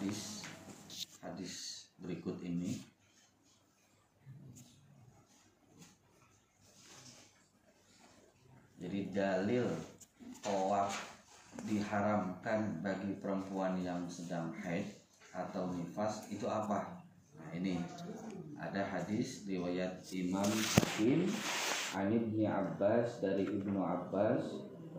[0.00, 0.40] hadis
[1.20, 1.54] hadis
[2.00, 2.80] berikut ini.
[8.80, 9.68] Jadi dalil
[10.40, 10.96] tawaf
[11.68, 14.88] diharamkan bagi perempuan yang sedang haid
[15.36, 17.04] atau nifas itu apa?
[17.36, 17.76] Nah ini
[18.56, 21.28] ada hadis riwayat Imam Hakim
[21.92, 24.48] An Ibni Abbas dari Ibnu Abbas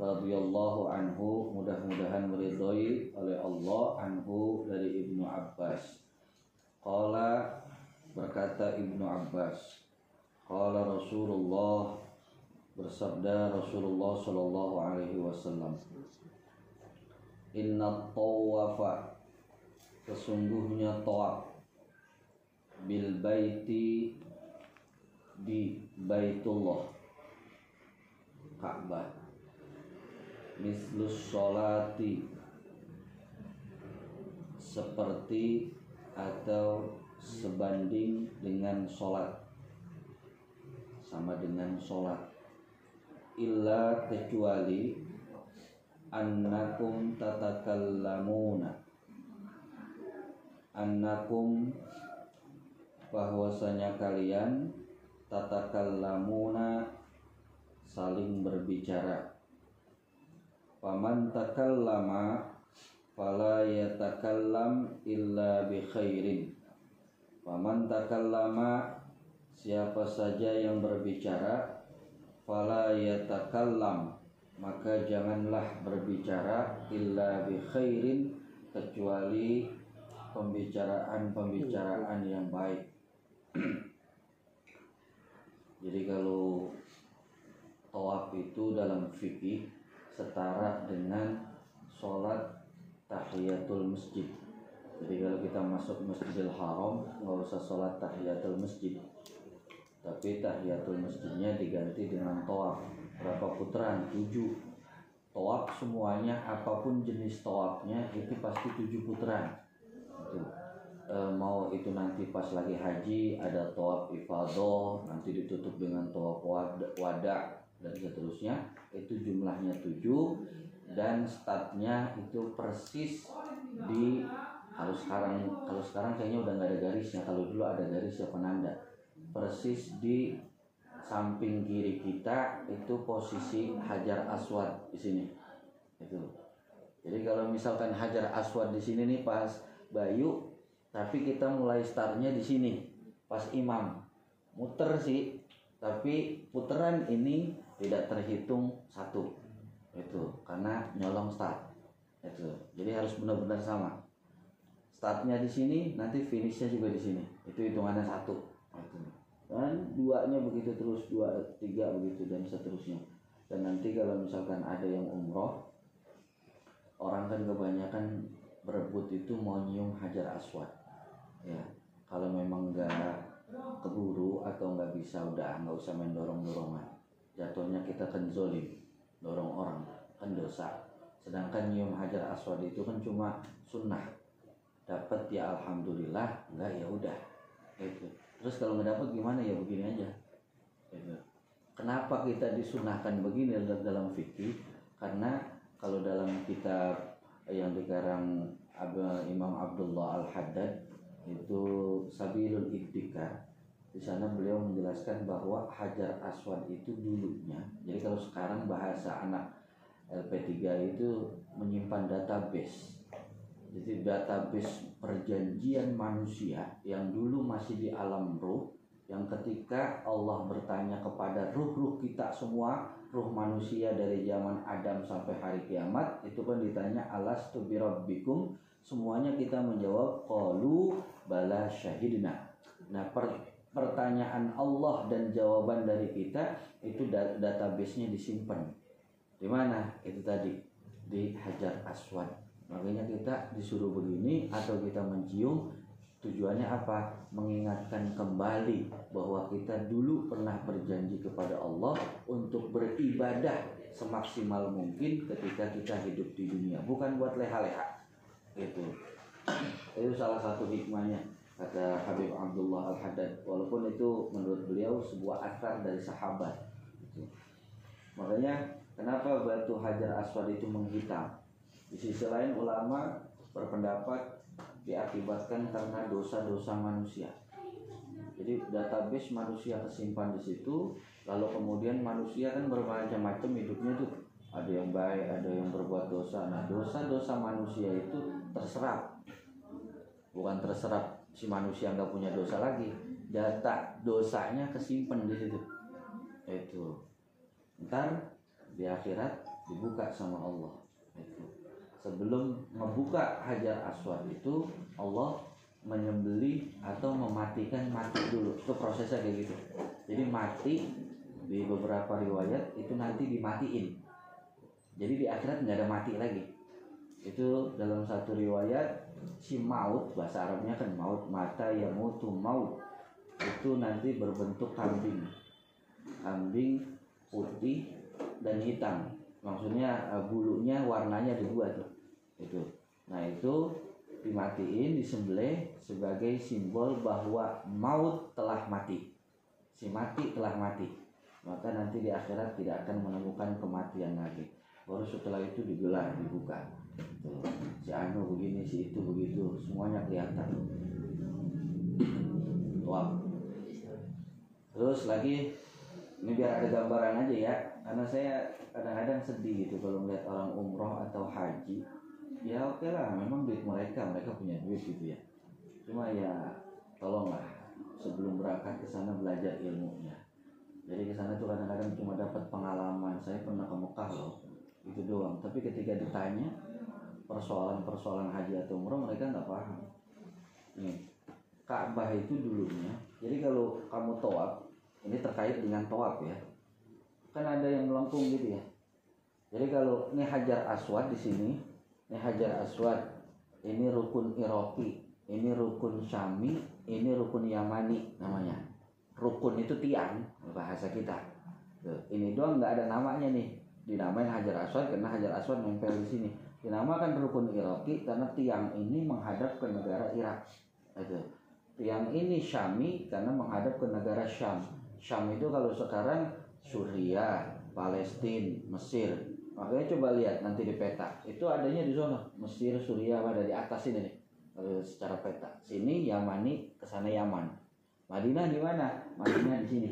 [0.01, 6.01] radhiyallahu anhu mudah-mudahan meridhoi oleh Allah anhu dari Ibnu Abbas.
[6.81, 7.61] Qala
[8.17, 9.85] berkata Ibnu Abbas
[10.49, 12.01] Qala Rasulullah
[12.73, 15.77] bersabda Rasulullah Shallallahu Alaihi Wasallam
[17.53, 19.13] Inna tawafa
[20.09, 21.53] sesungguhnya tawaf
[22.89, 24.17] bil baiti
[25.45, 26.89] di Baitullah
[28.57, 29.20] Ka'bah
[30.61, 32.23] mislus sholati.
[34.61, 35.73] Seperti
[36.15, 39.35] atau sebanding dengan sholat.
[41.03, 42.31] Sama dengan sholat.
[43.35, 44.95] Illa kecuali
[46.13, 48.91] annakum tatakallamuna
[50.71, 51.67] annakum
[53.11, 54.71] bahwasanya kalian
[55.27, 56.87] tatakallamuna
[57.83, 59.40] saling berbicara
[60.81, 62.41] paman takallama
[63.13, 66.49] fala yatakallam illa bi khairin.
[67.45, 68.97] Paman takallama
[69.53, 71.85] siapa saja yang berbicara
[72.49, 74.17] fala yatakallam
[74.57, 78.33] maka janganlah berbicara illa bi khairin
[78.73, 79.69] kecuali
[80.33, 82.89] pembicaraan-pembicaraan yang baik.
[85.81, 86.69] Jadi kalau
[87.89, 89.80] tawaf itu dalam fikih
[90.15, 91.39] setara dengan
[91.87, 92.61] sholat
[93.07, 94.27] tahiyatul masjid.
[95.01, 98.95] Jadi kalau kita masuk masjidil haram nggak usah sholat tahiyatul masjid.
[100.01, 102.81] Tapi tahiyatul masjidnya diganti dengan tawaf
[103.21, 104.09] berapa putaran?
[104.09, 104.57] Tujuh.
[105.31, 109.55] Tawaf semuanya apa pun jenis tawafnya itu pasti tujuh putaran.
[111.07, 116.43] E, mau itu nanti pas lagi haji ada tawaf ifadah nanti ditutup dengan tawaf
[116.99, 118.55] wada dan seterusnya
[118.93, 120.45] itu jumlahnya tujuh
[120.93, 123.25] dan startnya itu persis
[123.89, 124.25] di
[124.71, 128.71] kalau sekarang kalau sekarang kayaknya udah nggak ada garisnya kalau dulu ada garis ya penanda.
[129.31, 130.35] Persis di
[131.05, 135.23] samping kiri kita itu posisi hajar aswad di sini.
[135.99, 136.17] Itu.
[137.05, 139.51] Jadi kalau misalkan hajar aswad di sini nih pas
[139.91, 140.49] bayu
[140.91, 142.71] tapi kita mulai startnya di sini
[143.27, 144.01] pas imam.
[144.55, 145.39] Muter sih
[145.77, 149.33] tapi putaran ini tidak terhitung satu.
[149.97, 151.73] Itu karena nyolong start.
[152.21, 154.05] Itu jadi harus benar-benar sama.
[154.93, 157.23] Startnya di sini nanti finishnya juga di sini.
[157.49, 158.37] Itu hitungannya satu.
[158.77, 158.97] Itu.
[159.49, 163.01] Dan duanya begitu terus dua tiga begitu dan seterusnya.
[163.49, 165.73] Dan nanti kalau misalkan ada yang umroh
[167.01, 168.05] orang kan kebanyakan
[168.61, 170.69] berebut itu mau nyium hajar aswad.
[171.41, 171.59] Ya
[172.05, 172.91] kalau memang nggak
[173.83, 177.00] keburu atau nggak bisa udah nggak usah main dorong dorongan
[177.35, 178.81] jatuhnya kita kan zolim
[179.21, 179.79] dorong orang
[180.17, 180.67] kan dosa.
[181.21, 184.01] Sedangkan nyium hajar aswad itu kan cuma sunnah.
[184.89, 187.17] Dapat ya alhamdulillah enggak ya udah.
[187.77, 188.09] Itu
[188.41, 190.09] terus kalau nggak dapat gimana ya begini aja.
[190.91, 191.15] Gitu.
[191.71, 194.59] kenapa kita disunahkan begini dalam fikih?
[194.99, 195.39] Karena
[195.79, 197.15] kalau dalam kitab
[197.47, 198.51] yang dikarang
[199.29, 200.83] Imam Abdullah Al Haddad
[201.29, 201.61] itu
[202.09, 203.50] Sabilul Ibtikar
[203.91, 209.61] di sana beliau menjelaskan bahwa Hajar Aswad itu dulunya jadi kalau sekarang bahasa anak
[210.11, 210.51] LP3
[210.91, 211.09] itu
[211.55, 212.99] menyimpan database.
[213.71, 218.75] Jadi database perjanjian manusia yang dulu masih di alam ruh
[219.07, 225.61] yang ketika Allah bertanya kepada ruh-ruh kita semua ruh manusia dari zaman Adam sampai hari
[225.67, 230.99] kiamat itu kan ditanya alas birabbikum semuanya kita menjawab qalu
[231.31, 232.51] bala syahidna.
[232.91, 238.67] Nah per, pertanyaan Allah dan jawaban dari kita itu database-nya disimpan.
[239.39, 239.95] Di mana?
[240.03, 240.59] Itu tadi.
[241.07, 242.27] Di Hajar Aswad.
[242.71, 245.71] Makanya kita disuruh begini atau kita mencium
[246.23, 247.11] tujuannya apa?
[247.35, 255.95] Mengingatkan kembali bahwa kita dulu pernah berjanji kepada Allah untuk beribadah semaksimal mungkin ketika kita
[256.07, 256.79] hidup di dunia.
[256.87, 258.07] Bukan buat leha-leha.
[258.55, 258.83] Itu.
[259.95, 261.19] Itu salah satu hikmahnya
[261.61, 266.57] kata Habib Abdullah Al Haddad walaupun itu menurut beliau sebuah asar dari sahabat
[267.05, 267.21] gitu.
[268.17, 271.37] makanya kenapa batu hajar aswad itu menghitam
[271.93, 273.13] di sisi lain ulama
[273.53, 274.41] berpendapat
[274.87, 277.29] diakibatkan karena dosa-dosa manusia.
[278.39, 280.97] Jadi database manusia tersimpan di situ,
[281.29, 284.11] lalu kemudian manusia kan bermacam-macam hidupnya tuh.
[284.51, 286.49] Ada yang baik, ada yang berbuat dosa.
[286.49, 288.17] Nah, dosa-dosa manusia itu
[288.51, 289.21] terserap.
[290.33, 292.91] Bukan terserap si manusia nggak punya dosa lagi.
[293.31, 295.59] Data dosanya kesimpan di situ.
[296.47, 296.99] Itu.
[297.87, 298.35] Ntar
[298.75, 300.73] di akhirat dibuka sama Allah.
[301.15, 301.43] Itu.
[302.01, 304.67] Sebelum membuka hajar aswad itu
[304.97, 305.51] Allah
[305.81, 309.55] menyembeli atau mematikan mati dulu itu prosesnya kayak gitu
[310.05, 310.75] jadi mati
[311.49, 313.97] di beberapa riwayat itu nanti dimatiin
[315.01, 316.53] jadi di akhirat nggak ada mati lagi
[317.25, 319.10] itu dalam satu riwayat
[319.41, 322.81] si maut bahasa Arabnya kan maut mata ya mutu maut.
[323.41, 325.21] Itu nanti berbentuk kambing.
[326.21, 326.81] Kambing
[327.33, 327.89] putih
[328.45, 329.09] dan hitam.
[329.41, 331.89] Maksudnya eh, bulunya warnanya dua tuh.
[332.37, 332.61] Itu.
[333.09, 333.73] Nah itu
[334.21, 339.09] dimatiin disembelih sebagai simbol bahwa maut telah mati.
[339.73, 340.85] Si mati telah mati.
[341.41, 344.45] Maka nanti di akhirat tidak akan menemukan kematian lagi.
[344.85, 346.80] Baru setelah itu digelar dibuka
[347.81, 350.49] si anu begini si itu begitu semuanya kelihatan.
[352.85, 353.21] Wow
[354.81, 355.53] terus lagi
[356.25, 357.53] ini biar ada gambaran aja ya
[357.85, 361.85] karena saya kadang-kadang sedih gitu kalau melihat orang umroh atau haji.
[362.41, 365.17] Ya oke lah memang duit mereka mereka punya duit gitu ya.
[365.85, 366.57] Cuma ya
[366.97, 367.45] tolonglah
[368.01, 370.17] sebelum berangkat ke sana belajar ilmunya.
[370.89, 373.21] Jadi ke sana tuh kadang-kadang cuma dapat pengalaman.
[373.21, 374.33] Saya pernah ke Mekah loh
[374.81, 375.37] itu doang.
[375.45, 376.49] Tapi ketika ditanya
[377.31, 379.79] persoalan-persoalan haji atau umroh mereka nggak paham.
[380.75, 381.07] Nih
[381.63, 382.91] Ka'bah itu dulunya
[383.23, 384.67] jadi kalau kamu toab
[385.07, 386.35] ini terkait dengan toab ya
[387.31, 388.61] kan ada yang melengkung gitu ya.
[389.51, 391.49] Jadi kalau ini hajar aswad di sini
[392.11, 392.99] ini hajar aswad
[393.63, 394.99] ini rukun iroki
[395.31, 398.55] ini rukun syami ini rukun yamani namanya.
[399.15, 401.15] Rukun itu tiang bahasa kita.
[402.11, 403.47] Ini doang nggak ada namanya nih.
[403.87, 406.29] Dinamain hajar aswad karena hajar aswad nempel di sini
[406.61, 410.45] dinamakan rukun iroki karena tiang ini menghadap ke negara Irak
[410.97, 411.17] itu
[411.81, 414.61] tiang ini syami karena menghadap ke negara Syam
[415.01, 416.29] Syam itu kalau sekarang
[416.61, 419.31] Suria Palestina Mesir
[419.61, 421.21] Makanya coba lihat nanti di peta.
[421.27, 422.17] Itu adanya di sana.
[422.39, 424.15] Mesir, Suriah ada di atas ini nih.
[424.81, 425.59] Secara peta.
[425.61, 427.45] Sini Yamani, ke sana Yaman.
[428.09, 429.05] Madinah di mana?
[429.21, 429.87] Madinah di sini.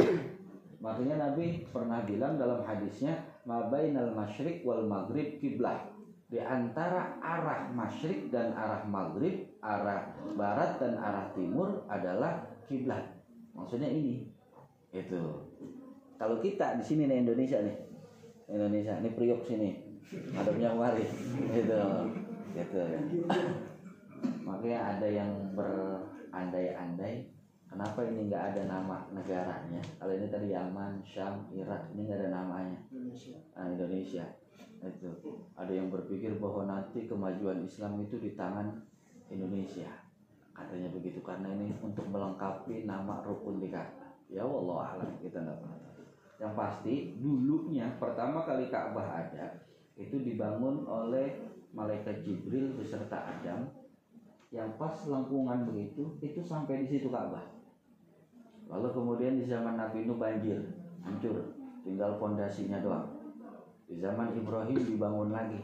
[0.79, 5.85] Makanya Nabi pernah bilang dalam hadisnya, "Mabainal masyriq wal maghrib kiblah."
[6.29, 13.01] Di antara arah masyrik dan arah maghrib, arah barat dan arah timur adalah kiblat.
[13.57, 14.29] Maksudnya ini.
[14.93, 15.49] Itu.
[16.21, 17.77] Kalau kita di sini nih Indonesia nih,
[18.49, 19.69] Indonesia ini Priok sini
[20.09, 21.05] hadapnya kemari
[21.53, 21.81] gitu
[22.57, 22.81] gitu
[24.41, 27.29] makanya ada yang berandai-andai
[27.69, 32.29] kenapa ini nggak ada nama negaranya kalau ini tadi Yaman Syam Irak ini nggak ada
[32.33, 33.37] namanya Indonesia.
[33.53, 34.25] nah, Indonesia
[34.87, 35.31] itu.
[35.59, 38.79] Ada yang berpikir bahwa nanti kemajuan Islam itu di tangan
[39.27, 39.89] Indonesia.
[40.55, 44.11] Katanya begitu karena ini untuk melengkapi nama rukun Ka'bah.
[44.29, 46.03] Ya Allah alam kita nggak pernah tahu.
[46.39, 49.67] Yang pasti dulunya pertama kali Ka'bah ada
[49.99, 51.43] itu dibangun oleh
[51.75, 53.67] malaikat Jibril beserta Adam.
[54.49, 57.45] Yang pas lengkungan begitu itu sampai di situ Ka'bah.
[58.69, 60.59] Lalu kemudian di zaman Nabi Nuh banjir
[61.03, 61.55] hancur.
[61.79, 63.18] Tinggal fondasinya doang
[63.89, 65.57] di zaman Ibrahim dibangun lagi.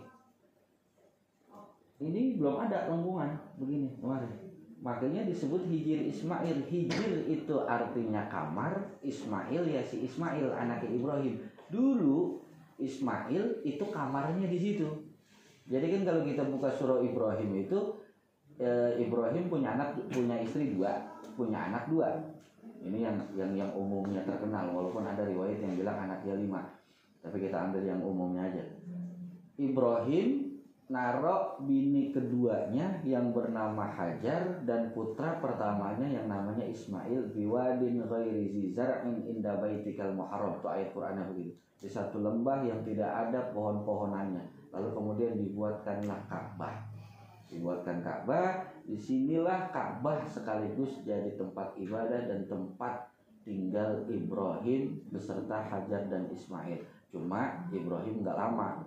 [2.01, 4.33] Ini belum ada lengkungan begini kemarin.
[4.81, 6.65] Makanya disebut hijir Ismail.
[6.67, 11.39] Hijir itu artinya kamar Ismail ya si Ismail anaknya Ibrahim.
[11.69, 12.41] Dulu
[12.81, 14.89] Ismail itu kamarnya di situ.
[15.69, 17.79] Jadi kan kalau kita buka surah Ibrahim itu
[18.59, 20.99] eh, Ibrahim punya anak punya istri dua
[21.37, 22.11] punya anak dua.
[22.85, 26.61] Ini yang yang yang umumnya terkenal walaupun ada riwayat yang bilang anaknya lima
[27.25, 28.63] tapi kita ambil yang umumnya aja.
[29.57, 30.55] Ibrahim
[30.85, 39.25] narok bini keduanya yang bernama Hajar dan putra pertamanya yang namanya Ismail biwadin ghairi zizar'in
[39.25, 40.61] inda baitikal muharram.
[40.61, 41.57] Itu ayat Qur'annya begitu.
[41.81, 44.69] Di satu lembah yang tidak ada pohon-pohonannya.
[44.69, 46.85] Lalu kemudian dibuatkanlah Ka'bah.
[47.49, 48.69] Dibuatkan Ka'bah.
[48.85, 53.09] Di sinilah Ka'bah sekaligus jadi tempat ibadah dan tempat
[53.41, 56.81] tinggal Ibrahim beserta Hajar dan Ismail
[57.15, 58.83] cuma Ibrahim nggak lama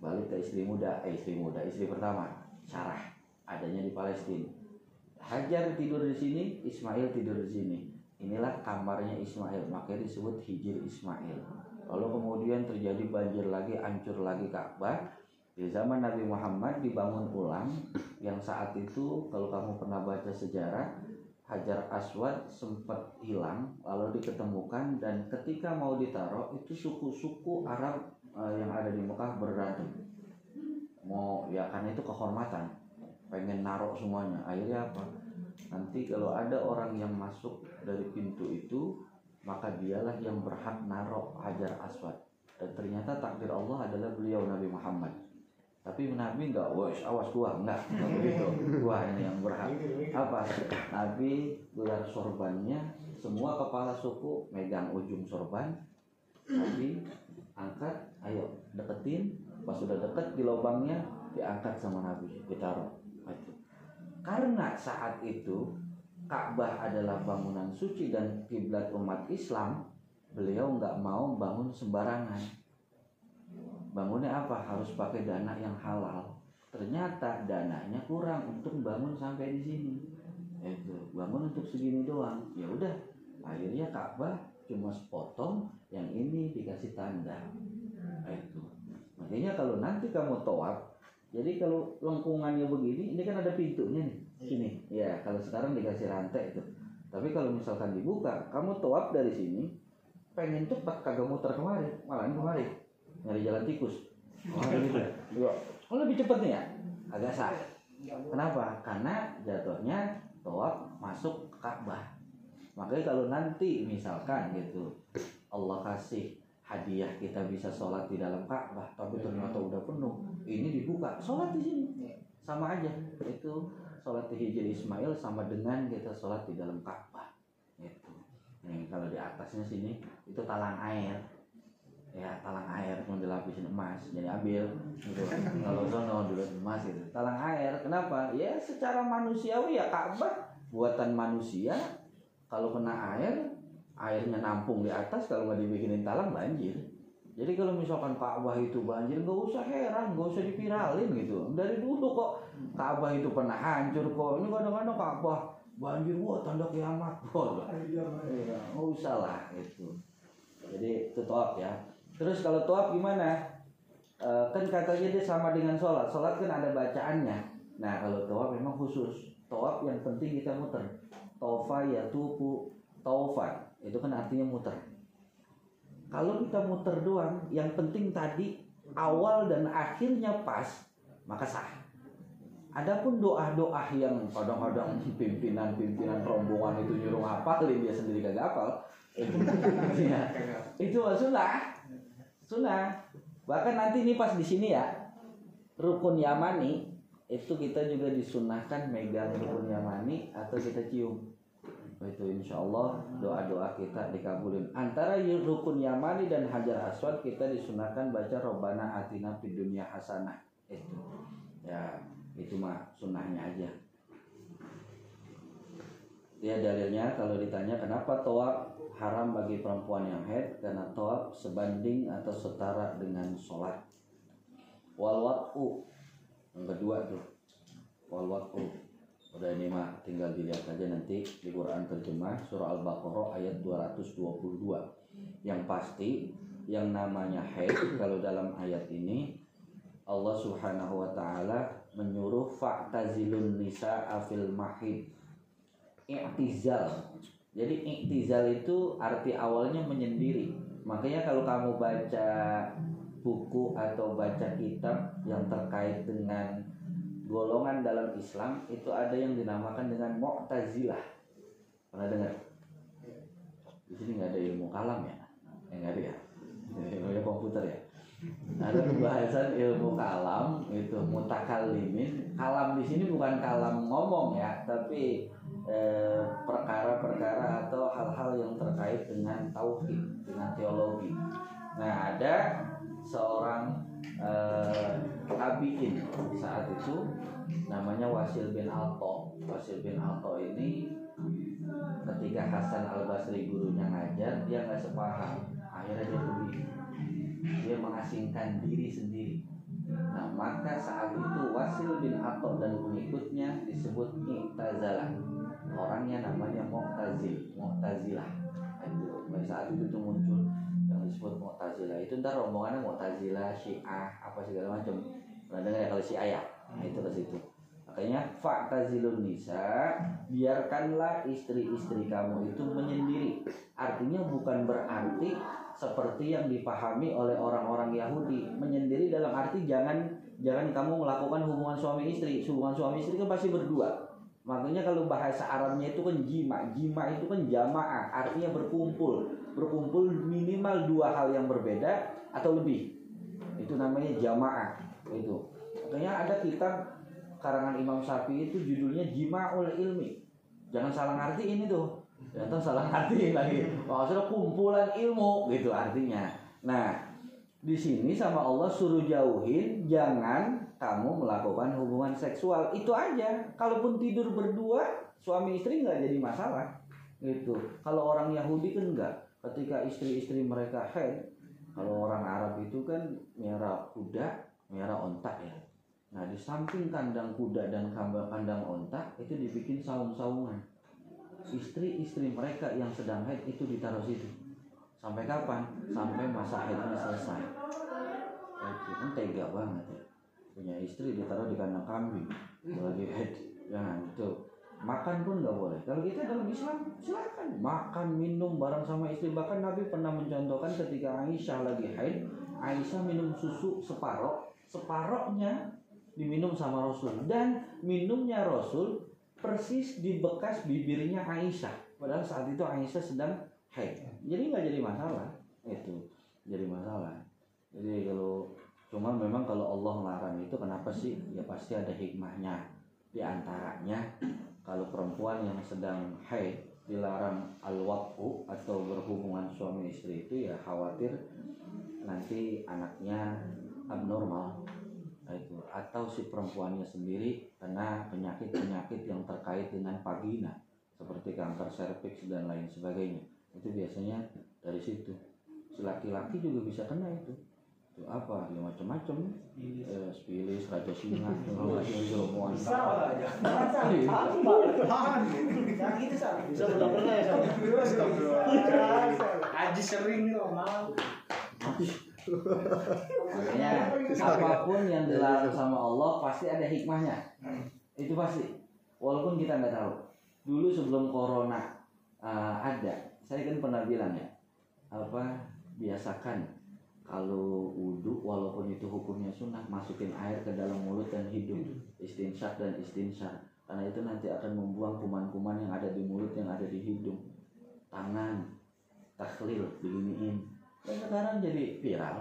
[0.00, 2.26] balik ke istri muda, eh istri muda, istri pertama,
[2.64, 3.12] Sarah,
[3.44, 4.48] adanya di Palestina.
[5.20, 7.78] Hajar tidur di sini, Ismail tidur di sini.
[8.16, 11.36] Inilah kamarnya Ismail, makanya disebut Hijir Ismail.
[11.84, 15.20] Lalu kemudian terjadi banjir lagi, hancur lagi Ka'bah.
[15.60, 17.68] di zaman Nabi Muhammad dibangun ulang
[18.16, 20.99] yang saat itu kalau kamu pernah baca sejarah
[21.50, 28.70] Hajar Aswad sempat hilang lalu diketemukan dan ketika mau ditaruh itu suku-suku Arab uh, yang
[28.70, 30.10] ada di Mekah berantem
[31.10, 32.70] mau ya karena itu kehormatan.
[33.30, 34.42] Pengen naruh semuanya.
[34.46, 35.02] Akhirnya apa?
[35.70, 39.06] Nanti kalau ada orang yang masuk dari pintu itu
[39.46, 42.14] maka dialah yang berhak naruh Hajar Aswad.
[42.60, 45.29] Dan ternyata takdir Allah adalah beliau Nabi Muhammad
[45.80, 48.46] tapi Nabi enggak, wah awas gua enggak, enggak begitu.
[48.84, 49.72] Gua ini yang berhak.
[50.12, 50.44] Apa?
[50.92, 52.80] Nabi gelar sorbannya,
[53.16, 55.72] semua kepala suku megang ujung sorban.
[56.52, 57.00] Nabi
[57.56, 57.96] angkat,
[58.28, 59.32] ayo deketin.
[59.64, 61.00] Pas sudah deket di lubangnya,
[61.32, 63.00] diangkat sama Nabi, ditaruh.
[63.24, 63.52] Itu.
[64.20, 65.72] Karena saat itu
[66.28, 69.88] Ka'bah adalah bangunan suci dan kiblat umat Islam,
[70.36, 72.59] beliau nggak mau bangun sembarangan
[73.90, 74.62] bangunnya apa?
[74.66, 76.38] Harus pakai dana yang halal.
[76.70, 79.94] Ternyata dananya kurang untuk bangun sampai di sini.
[80.62, 82.54] Itu bangun untuk segini doang.
[82.54, 82.94] Ya udah
[83.42, 84.38] akhirnya Ka'bah
[84.70, 87.50] cuma sepotong yang ini dikasih tanda.
[88.30, 88.62] Itu.
[89.18, 90.90] Makanya kalau nanti kamu toab
[91.30, 94.68] jadi kalau lengkungannya begini ini kan ada pintunya nih sini.
[94.90, 96.62] Ya kalau sekarang dikasih rantai itu.
[97.10, 99.70] Tapi kalau misalkan dibuka kamu toab dari sini
[100.34, 102.66] pengen cepat kagak muter kemari malah kemari
[103.24, 103.96] nyari jalan tikus.
[104.56, 104.96] Oh gitu.
[105.92, 106.62] Oh lebih cepet nih ya?
[107.12, 107.52] Agak sah.
[108.00, 108.80] Kenapa?
[108.80, 112.16] Karena jatuhnya tawaf masuk Ka'bah.
[112.72, 114.96] Makanya kalau nanti misalkan gitu
[115.52, 121.20] Allah kasih hadiah kita bisa sholat di dalam Ka'bah tapi ternyata udah penuh ini dibuka.
[121.20, 122.16] Sholat di sini.
[122.40, 122.88] Sama aja.
[123.20, 123.68] Itu
[124.00, 127.36] sholat di Hijr Ismail sama dengan kita sholat di dalam Ka'bah.
[127.76, 128.20] Itu
[128.64, 131.16] nih kalau di atasnya sini itu talang air
[132.10, 134.66] ya talang air mau dilapisin emas jadi ambil
[134.98, 135.22] gitu.
[135.62, 136.98] Kalau sono dulu emas gitu.
[137.14, 138.34] Talang air kenapa?
[138.34, 141.74] Ya secara manusiawi ya Ka'bah buatan manusia
[142.50, 143.54] kalau kena air
[143.94, 146.74] airnya nampung di atas kalau nggak dibikinin talang banjir.
[147.38, 151.54] Jadi kalau misalkan Ka'bah itu banjir nggak usah heran nggak usah dipiralin gitu.
[151.54, 152.30] Dari dulu kok
[152.74, 154.32] Ka'bah itu pernah hancur kok.
[154.42, 155.40] Ini kadang-kadang Ka'bah
[155.78, 157.22] banjir wah tanda kiamat.
[157.30, 158.02] Wah iya,
[158.74, 159.94] nggak usah lah itu
[160.70, 161.22] jadi itu
[161.58, 161.72] ya
[162.20, 163.48] Terus kalau toab gimana?
[164.20, 166.12] E, kan katanya dia sama dengan sholat.
[166.12, 167.38] Sholat kan ada bacaannya.
[167.80, 169.40] Nah kalau toab memang khusus.
[169.48, 170.84] Toab yang penting kita muter.
[171.40, 173.72] Tofa ya tupu taufa.
[173.80, 174.76] Itu kan artinya muter.
[176.12, 178.60] Kalau kita muter doang, yang penting tadi
[178.98, 180.66] awal dan akhirnya pas,
[181.24, 181.70] maka sah.
[182.74, 188.70] Adapun doa-doa yang kadang-kadang pimpinan-pimpinan rombongan itu nyuruh hafalin dia sendiri gak hafal,
[189.18, 189.38] itu,
[190.06, 190.22] ya,
[190.78, 191.74] itu masalah
[192.50, 193.06] sunnah.
[193.46, 194.90] Bahkan nanti ini pas di sini ya
[195.78, 196.90] rukun yamani
[197.30, 201.30] itu kita juga disunahkan megang rukun yamani atau kita cium.
[202.02, 204.74] Itu insya Allah doa-doa kita dikabulin.
[204.74, 210.42] Antara rukun yamani dan hajar aswad kita disunahkan baca robana atina fid dunia hasanah.
[210.66, 210.98] Itu.
[211.62, 212.02] Ya
[212.34, 213.68] itu mah sunnahnya aja
[216.40, 220.60] ya dalilnya kalau ditanya kenapa toa haram bagi perempuan yang haid?
[220.64, 223.80] Karena tawaf sebanding atau setara dengan sholat.
[224.96, 225.84] Wal watu
[226.56, 227.22] yang kedua tuh.
[228.08, 228.90] Wal watu
[229.30, 235.62] udah ini mah tinggal dilihat aja nanti di Quran terjemah surah Al-Baqarah ayat 222 yang
[235.70, 236.34] pasti
[236.66, 239.38] yang namanya haid kalau dalam ayat ini
[240.10, 245.06] Allah Subhanahu wa taala menyuruh fa'tazilun nisa afil mahid
[246.10, 247.10] i'tizal
[247.50, 250.54] jadi iktizal itu arti awalnya menyendiri.
[250.86, 252.30] Makanya kalau kamu baca
[253.20, 256.62] buku atau baca kitab yang terkait dengan
[257.26, 261.02] golongan dalam Islam itu ada yang dinamakan dengan Mu'tazilah.
[261.90, 262.32] Pernah dengar?
[263.90, 265.16] Di sini nggak ada ilmu kalam ya?
[265.68, 266.14] Ya nggak ada ya?
[267.02, 267.78] Ilmu komputer ya?
[268.62, 272.38] Ada pembahasan ilmu kalam itu mutakalimin.
[272.38, 275.26] Kalam di sini bukan kalam ngomong ya, tapi
[275.70, 281.14] Eh, perkara-perkara atau hal-hal yang terkait dengan tauhid, dengan teologi.
[281.78, 282.66] Nah, ada
[283.06, 283.78] seorang
[284.18, 284.98] eh,
[285.30, 286.02] tabiin
[286.34, 287.14] saat itu
[287.70, 289.38] namanya Wasil bin Alto.
[289.46, 290.90] Wasil bin Alto ini
[292.02, 295.54] ketika Hasan Al Basri gurunya ngajar, dia nggak sepaham.
[295.70, 296.62] Akhirnya dia pergi.
[297.62, 299.46] Dia mengasingkan diri sendiri.
[299.90, 305.29] Nah, maka saat itu Wasil bin Atok dan pengikutnya disebut Mu'tazalah
[305.74, 308.28] orangnya namanya Mu'tazil Mu'tazilah.
[308.86, 310.40] Itu pada saat itu tuh muncul
[310.90, 311.98] yang disebut Mu'tazilah.
[312.02, 314.98] Itu ntar rombongannya Mu'tazilah Syiah apa segala macam.
[315.50, 317.38] Pernah dengar ya kalau si ayah nah, itu ke situ.
[317.90, 319.98] Makanya faktazilun nisa
[320.30, 323.42] biarkanlah istri-istri kamu itu menyendiri.
[323.74, 325.34] Artinya bukan berarti
[325.74, 328.46] seperti yang dipahami oleh orang-orang Yahudi.
[328.54, 330.06] Menyendiri dalam arti jangan
[330.38, 332.46] jangan kamu melakukan hubungan suami istri.
[332.46, 333.90] Hubungan suami istri kan pasti berdua
[334.44, 340.88] makanya kalau bahasa Arabnya itu kan jima jima itu kan jamaah artinya berkumpul berkumpul minimal
[340.88, 342.96] dua hal yang berbeda atau lebih
[343.60, 344.80] itu namanya jamaah
[345.12, 345.44] itu
[345.86, 347.00] makanya ada kitab
[347.40, 350.20] karangan Imam Syafi'i itu judulnya Jima'ul Ilmi.
[350.70, 352.04] Jangan salah ngerti ini tuh.
[352.36, 353.64] Jangan salah ngerti lagi.
[353.88, 356.30] Maksudnya kumpulan ilmu gitu artinya.
[356.62, 357.16] Nah,
[357.64, 363.44] di sini sama Allah suruh jauhin jangan kamu melakukan hubungan seksual itu aja.
[363.60, 366.80] Kalaupun tidur berdua suami istri nggak jadi masalah
[367.20, 367.52] gitu.
[367.84, 369.14] Kalau orang Yahudi kan enggak.
[369.40, 371.32] Ketika istri-istri mereka head,
[371.72, 374.36] kalau orang Arab itu kan merah kuda,
[374.68, 375.56] merah ontak ya
[376.10, 380.58] Nah di samping kandang kuda dan kandang onta itu dibikin saung-saungan.
[381.46, 384.26] Istri-istri mereka yang sedang haid itu ditaruh situ.
[384.98, 385.64] Sampai kapan?
[385.94, 387.40] Sampai masa haidnya selesai.
[388.60, 390.09] Itu kan tega banget ya.
[390.52, 392.26] Punya istri ditaruh di kandang kambing.
[392.66, 393.32] Lagi haid.
[393.70, 394.28] Jangan itu.
[394.80, 395.78] Makan pun nggak boleh.
[395.84, 399.28] Kalau kita dalam Islam silakan makan minum bareng sama istri.
[399.30, 402.16] Bahkan Nabi pernah mencontohkan ketika Aisyah lagi haid,
[402.64, 405.80] Aisyah minum susu separoh, separohnya
[406.20, 409.08] diminum sama Rasul dan minumnya Rasul
[409.40, 413.32] persis di bekas bibirnya Aisyah padahal saat itu Aisyah sedang
[413.72, 415.28] haid jadi nggak jadi masalah
[415.64, 416.12] itu
[416.44, 417.24] jadi masalah
[417.72, 418.52] jadi kalau
[418.90, 421.14] cuma memang kalau Allah melarang itu kenapa sih?
[421.30, 422.66] Ya pasti ada hikmahnya.
[423.14, 424.18] Di antaranya
[424.66, 426.58] kalau perempuan yang sedang haid
[426.90, 427.78] dilarang al
[428.50, 431.14] atau berhubungan suami istri itu ya khawatir
[432.02, 433.38] nanti anaknya
[433.86, 434.66] abnormal.
[435.30, 435.62] Itu.
[435.70, 440.58] Atau si perempuannya sendiri kena penyakit-penyakit yang terkait dengan vagina
[440.98, 443.22] seperti kanker serviks dan lain sebagainya.
[443.54, 444.26] Itu biasanya
[444.58, 445.14] dari situ.
[445.70, 447.49] Si laki-laki juga bisa kena itu
[448.08, 449.16] apa ya macam-macam.
[449.60, 453.28] Eh, spilis raja singa kalau lagi ilmuwan salah aja
[456.00, 457.36] gitu salah bisa udah pernah ya
[459.50, 460.88] Haji sering loh mau.
[463.30, 463.70] Makanya
[464.16, 467.16] apa pun yang dilarang sama Allah pasti ada hikmahnya.
[467.96, 468.44] Itu pasti.
[469.00, 469.92] Walaupun kita nggak tahu.
[470.48, 471.60] Dulu sebelum corona
[472.24, 474.24] uh, ada, saya kan pernah bilang ya,
[474.88, 475.36] apa
[475.76, 476.59] biasakan
[477.10, 481.82] kalau wudhu walaupun itu hukumnya sunnah masukin air ke dalam mulut dan hidung.
[481.98, 483.34] Istinsyak dan istinsyak.
[483.66, 487.18] Karena itu nanti akan membuang kuman-kuman yang ada di mulut yang ada di hidung.
[487.90, 488.46] Tangan.
[489.18, 492.16] Takhlil beginiin dan sekarang jadi viral.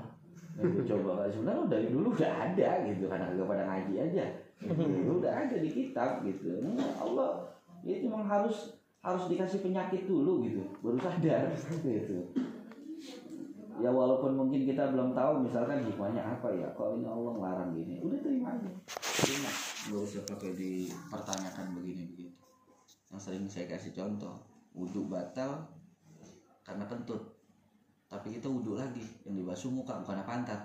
[0.58, 4.26] Itu coba sebenarnya dari dulu udah ada gitu karena agak pada ngaji aja.
[4.60, 5.08] Gitu.
[5.08, 6.60] udah ada di kitab gitu.
[6.60, 7.48] Nah, Allah
[7.88, 10.60] itu memang harus harus dikasih penyakit dulu gitu.
[10.84, 11.48] Baru sadar
[11.86, 12.26] gitu
[13.80, 17.96] ya walaupun mungkin kita belum tahu misalkan hikmahnya apa ya kok ini Allah ngelarang gini.
[18.04, 18.70] Udah terima aja.
[19.24, 19.52] Terima.
[19.90, 22.40] Nggak usah pakai dipertanyakan begini begitu
[23.10, 24.38] yang sering saya kasih contoh
[24.78, 25.66] wudhu batal
[26.62, 27.22] karena kentut.
[28.10, 30.62] Tapi kita wudhu lagi yang dibasuh muka bukan pantat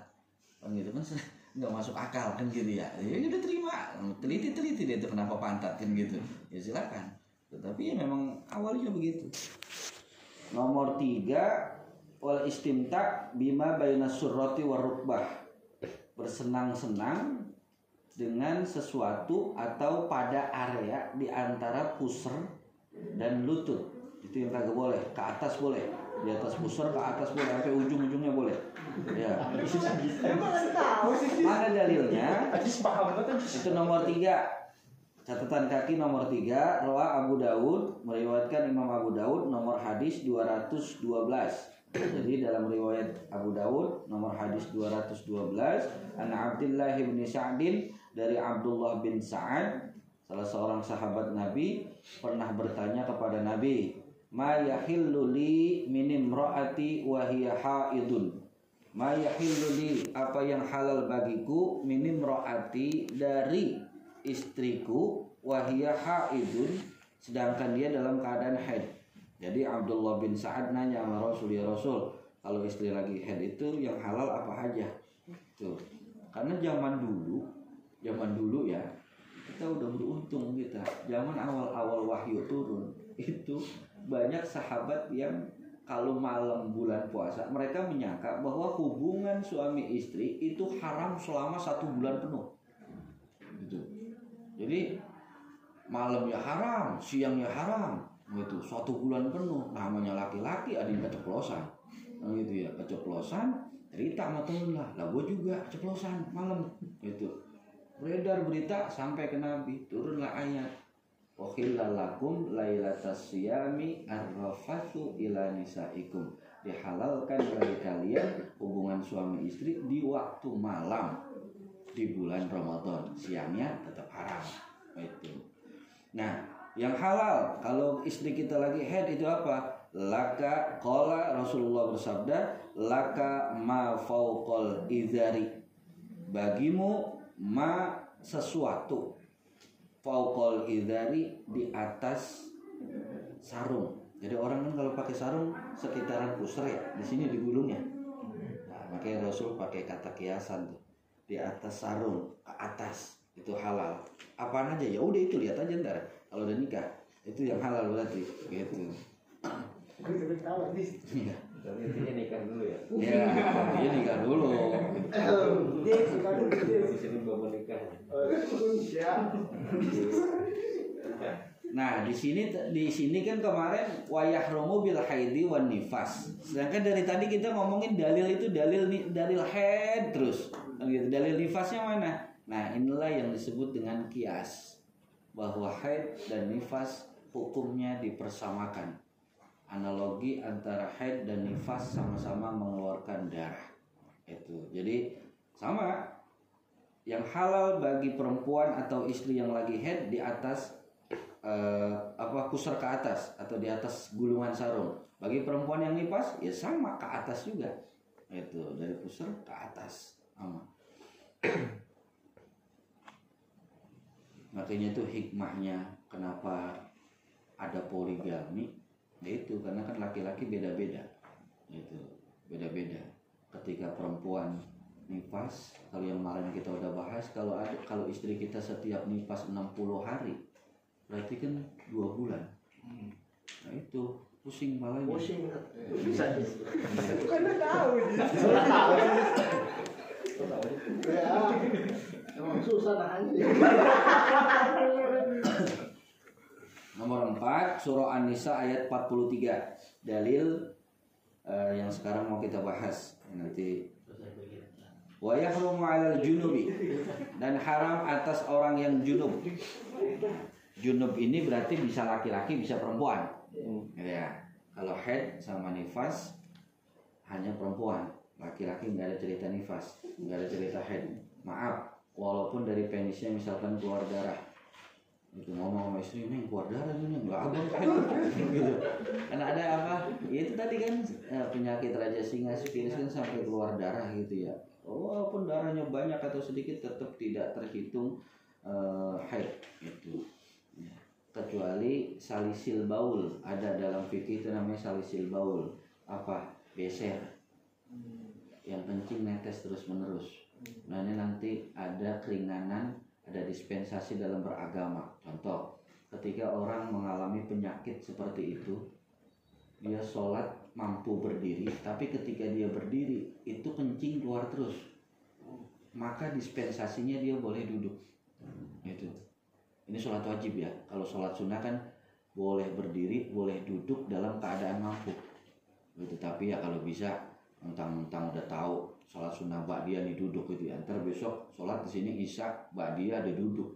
[0.61, 1.05] kan gitu kan
[1.57, 2.85] nggak masuk akal kan gitu ya.
[3.01, 3.75] Ya udah terima.
[4.21, 6.21] Teliti teliti dia itu kenapa pantat kan gitu.
[6.53, 7.05] Ya silakan.
[7.49, 9.29] Tetapi ya memang awalnya begitu.
[10.53, 11.73] Nomor tiga
[12.25, 15.45] wal istimta bima bayna surroti warukbah
[16.17, 17.53] bersenang-senang
[18.17, 22.49] dengan sesuatu atau pada area di antara pusar
[23.13, 23.93] dan lutut.
[24.25, 25.01] Itu yang kagak boleh.
[25.13, 25.85] Ke atas boleh.
[26.25, 27.45] Di atas pusar ke atas boleh.
[27.45, 28.57] Sampai ujung-ujungnya boleh.
[29.13, 29.35] Ya.
[31.45, 32.55] Mana dalilnya?
[33.35, 34.49] Itu nomor tiga.
[35.27, 36.79] Catatan kaki nomor tiga.
[36.87, 44.11] Roa Abu Daud meriwayatkan Imam Abu Daud nomor hadis 212 jadi dalam riwayat Abu Daud
[44.11, 45.55] nomor hadis 212
[46.19, 49.95] An Abdullah bin Sa'din dari Abdullah bin Sa'ad
[50.27, 51.87] salah seorang sahabat Nabi
[52.19, 53.95] pernah bertanya kepada Nabi
[54.35, 58.43] ma yahillu li min imraati wa hiya haidun?
[58.95, 63.79] Ma yahillu li apa yang halal bagiku min imraati dari
[64.27, 66.75] istriku wa hiya haidun?
[67.23, 69.04] Sedangkan dia dalam keadaan haid
[69.35, 72.07] jadi Abdullah bin Sa'ad nanya sama Rasul ya Rasul
[72.39, 74.87] kalau istri lagi haid itu yang halal apa aja
[75.59, 75.75] tuh.
[76.31, 77.43] Karena zaman dulu
[77.99, 78.79] zaman dulu ya
[79.49, 80.79] kita udah beruntung kita.
[81.11, 83.59] Zaman awal-awal wahyu turun itu
[84.07, 85.33] banyak sahabat yang
[85.85, 92.23] kalau malam bulan puasa mereka menyangka bahwa hubungan suami istri itu haram selama satu bulan
[92.23, 92.45] penuh.
[94.55, 94.95] Jadi
[95.91, 98.57] malam ya haram siang ya haram gitu.
[98.61, 101.61] Suatu bulan penuh namanya laki-laki ada yang keceplosan.
[102.21, 103.53] Nah, gitu ya keceplosan
[103.93, 104.89] cerita sama temen lah.
[104.97, 106.65] Lah gue juga keceplosan malam.
[106.99, 107.29] Gitu.
[108.01, 110.67] Beredar berita sampai ke nabi turunlah ayat.
[111.35, 116.31] Wahillalakum lailatas siyami arrafathu ila nisaikum.
[116.63, 121.21] Dihalalkan bagi kalian hubungan suami istri di waktu malam.
[121.93, 123.13] Di bulan Ramadan.
[123.15, 124.43] Siangnya tetap haram.
[124.95, 125.43] Itu.
[126.15, 129.87] Nah yang halal kalau istri kita lagi head itu apa?
[129.95, 132.37] Laka kola Rasulullah bersabda
[132.75, 135.47] Laka ma fauqal izari
[136.27, 139.15] Bagimu ma sesuatu
[140.05, 142.45] Faukol idari di atas
[143.41, 144.05] sarung.
[144.21, 147.81] Jadi orang kan kalau pakai sarung sekitaran pusar ya, di sini digulungnya.
[148.69, 150.77] Nah, makanya Rasul pakai kata kiasan tuh
[151.25, 153.97] di atas sarung ke atas itu halal.
[154.37, 155.97] Apaan aja ya udah itu lihat aja ntar
[156.35, 156.83] kalau udah nikah
[157.23, 158.91] itu yang halal berarti gitu.
[161.15, 161.35] Iya.
[161.63, 162.79] Tapi intinya nikah dulu ya.
[162.99, 163.23] Ya,
[163.79, 164.51] dia nikah dulu.
[166.91, 167.79] Disebut bapak nikah.
[171.71, 176.35] Nah, di sini di sini kan kemarin wayah romo bil haidi wan nifas.
[176.43, 180.51] Sedangkan dari tadi kita ngomongin dalil itu dalil ni- dalil haid terus.
[180.51, 181.07] Kan gitu.
[181.07, 182.11] Dalil nifasnya mana?
[182.45, 184.74] Nah, inilah yang disebut dengan kias.
[185.35, 188.95] Bahwa haid dan nifas hukumnya dipersamakan.
[189.67, 193.67] Analogi antara haid dan nifas sama-sama mengeluarkan darah.
[194.23, 194.71] Itu.
[194.71, 195.19] Jadi
[195.59, 196.15] sama
[197.05, 200.73] yang halal bagi perempuan atau istri yang lagi head di atas
[201.45, 204.97] eh, apa kusar ke atas atau di atas gulungan sarung.
[205.21, 207.69] Bagi perempuan yang nifas ya sama ke atas juga.
[208.33, 210.65] Itu dari kusar ke atas sama.
[214.55, 216.71] Makanya itu hikmahnya kenapa
[217.59, 218.71] ada poligami
[219.19, 221.03] yaitu karena kan laki-laki beda-beda.
[221.67, 221.99] Itu
[222.47, 223.03] beda-beda.
[223.51, 224.63] Ketika perempuan
[225.11, 229.61] nifas kalau yang kemarin kita udah bahas kalau ada kalau istri kita setiap nifas 60
[230.01, 230.33] hari
[231.05, 231.53] berarti kan
[231.91, 232.43] dua bulan.
[233.67, 235.09] Nah itu pusing malahnya.
[235.09, 235.51] Pusing.
[236.01, 236.37] Bisa
[237.27, 237.91] Karena tahu.
[241.05, 242.11] Dia.
[242.35, 242.93] Susah
[246.95, 250.47] nomor 4 surah An-Nisa ayat 43 dalil
[251.47, 253.19] eh, yang sekarang mau kita bahas.
[253.35, 253.91] Nanti.
[255.19, 256.71] Wa yahrumu 'alal junubi.
[257.39, 259.43] Dan haram atas orang yang junub.
[260.79, 263.27] Junub ini berarti bisa laki-laki bisa perempuan.
[263.95, 264.43] Ya.
[264.75, 266.35] Kalau head sama nifas
[267.31, 268.11] hanya perempuan.
[268.35, 271.15] Laki-laki nggak ada cerita nifas nggak ada cerita head.
[271.47, 274.39] Maaf walaupun dari penisnya misalkan keluar darah.
[275.35, 277.67] Itu ngomong sama istri neng keluar darah ini nggak abang
[278.55, 278.73] gitu.
[279.27, 279.95] Karena ada apa?
[280.31, 280.95] Ya itu tadi kan
[281.27, 284.55] eh, penyakit raja singa sifilis kan sampai keluar darah gitu ya.
[284.87, 288.23] Walaupun darahnya banyak atau sedikit tetap tidak terhitung
[288.63, 290.23] eh, haid itu
[290.75, 290.91] Ya.
[291.31, 295.71] kecuali salisil baul ada dalam fikih itu namanya salisil baul.
[296.03, 296.51] Apa?
[296.75, 297.15] Beser.
[298.67, 300.44] Yang kencing netes terus menerus
[300.87, 305.09] nah ini nanti ada keringanan ada dispensasi dalam beragama.
[305.25, 305.81] Contoh
[306.13, 308.79] ketika orang mengalami penyakit seperti itu
[309.81, 314.77] dia sholat mampu berdiri tapi ketika dia berdiri itu kencing keluar terus.
[315.95, 317.95] Maka dispensasinya dia boleh duduk.
[318.83, 319.09] Itu.
[319.87, 320.69] Ini sholat wajib ya.
[320.91, 321.75] Kalau sholat sunnah kan
[322.35, 325.15] boleh berdiri boleh duduk dalam keadaan mampu.
[325.95, 327.15] Gitu tapi ya kalau bisa
[327.63, 330.75] mentang-mentang udah tahu sholat sunnah dia nih duduk gitu ya.
[330.83, 333.71] Ntar besok sholat di sini isya dia ada duduk.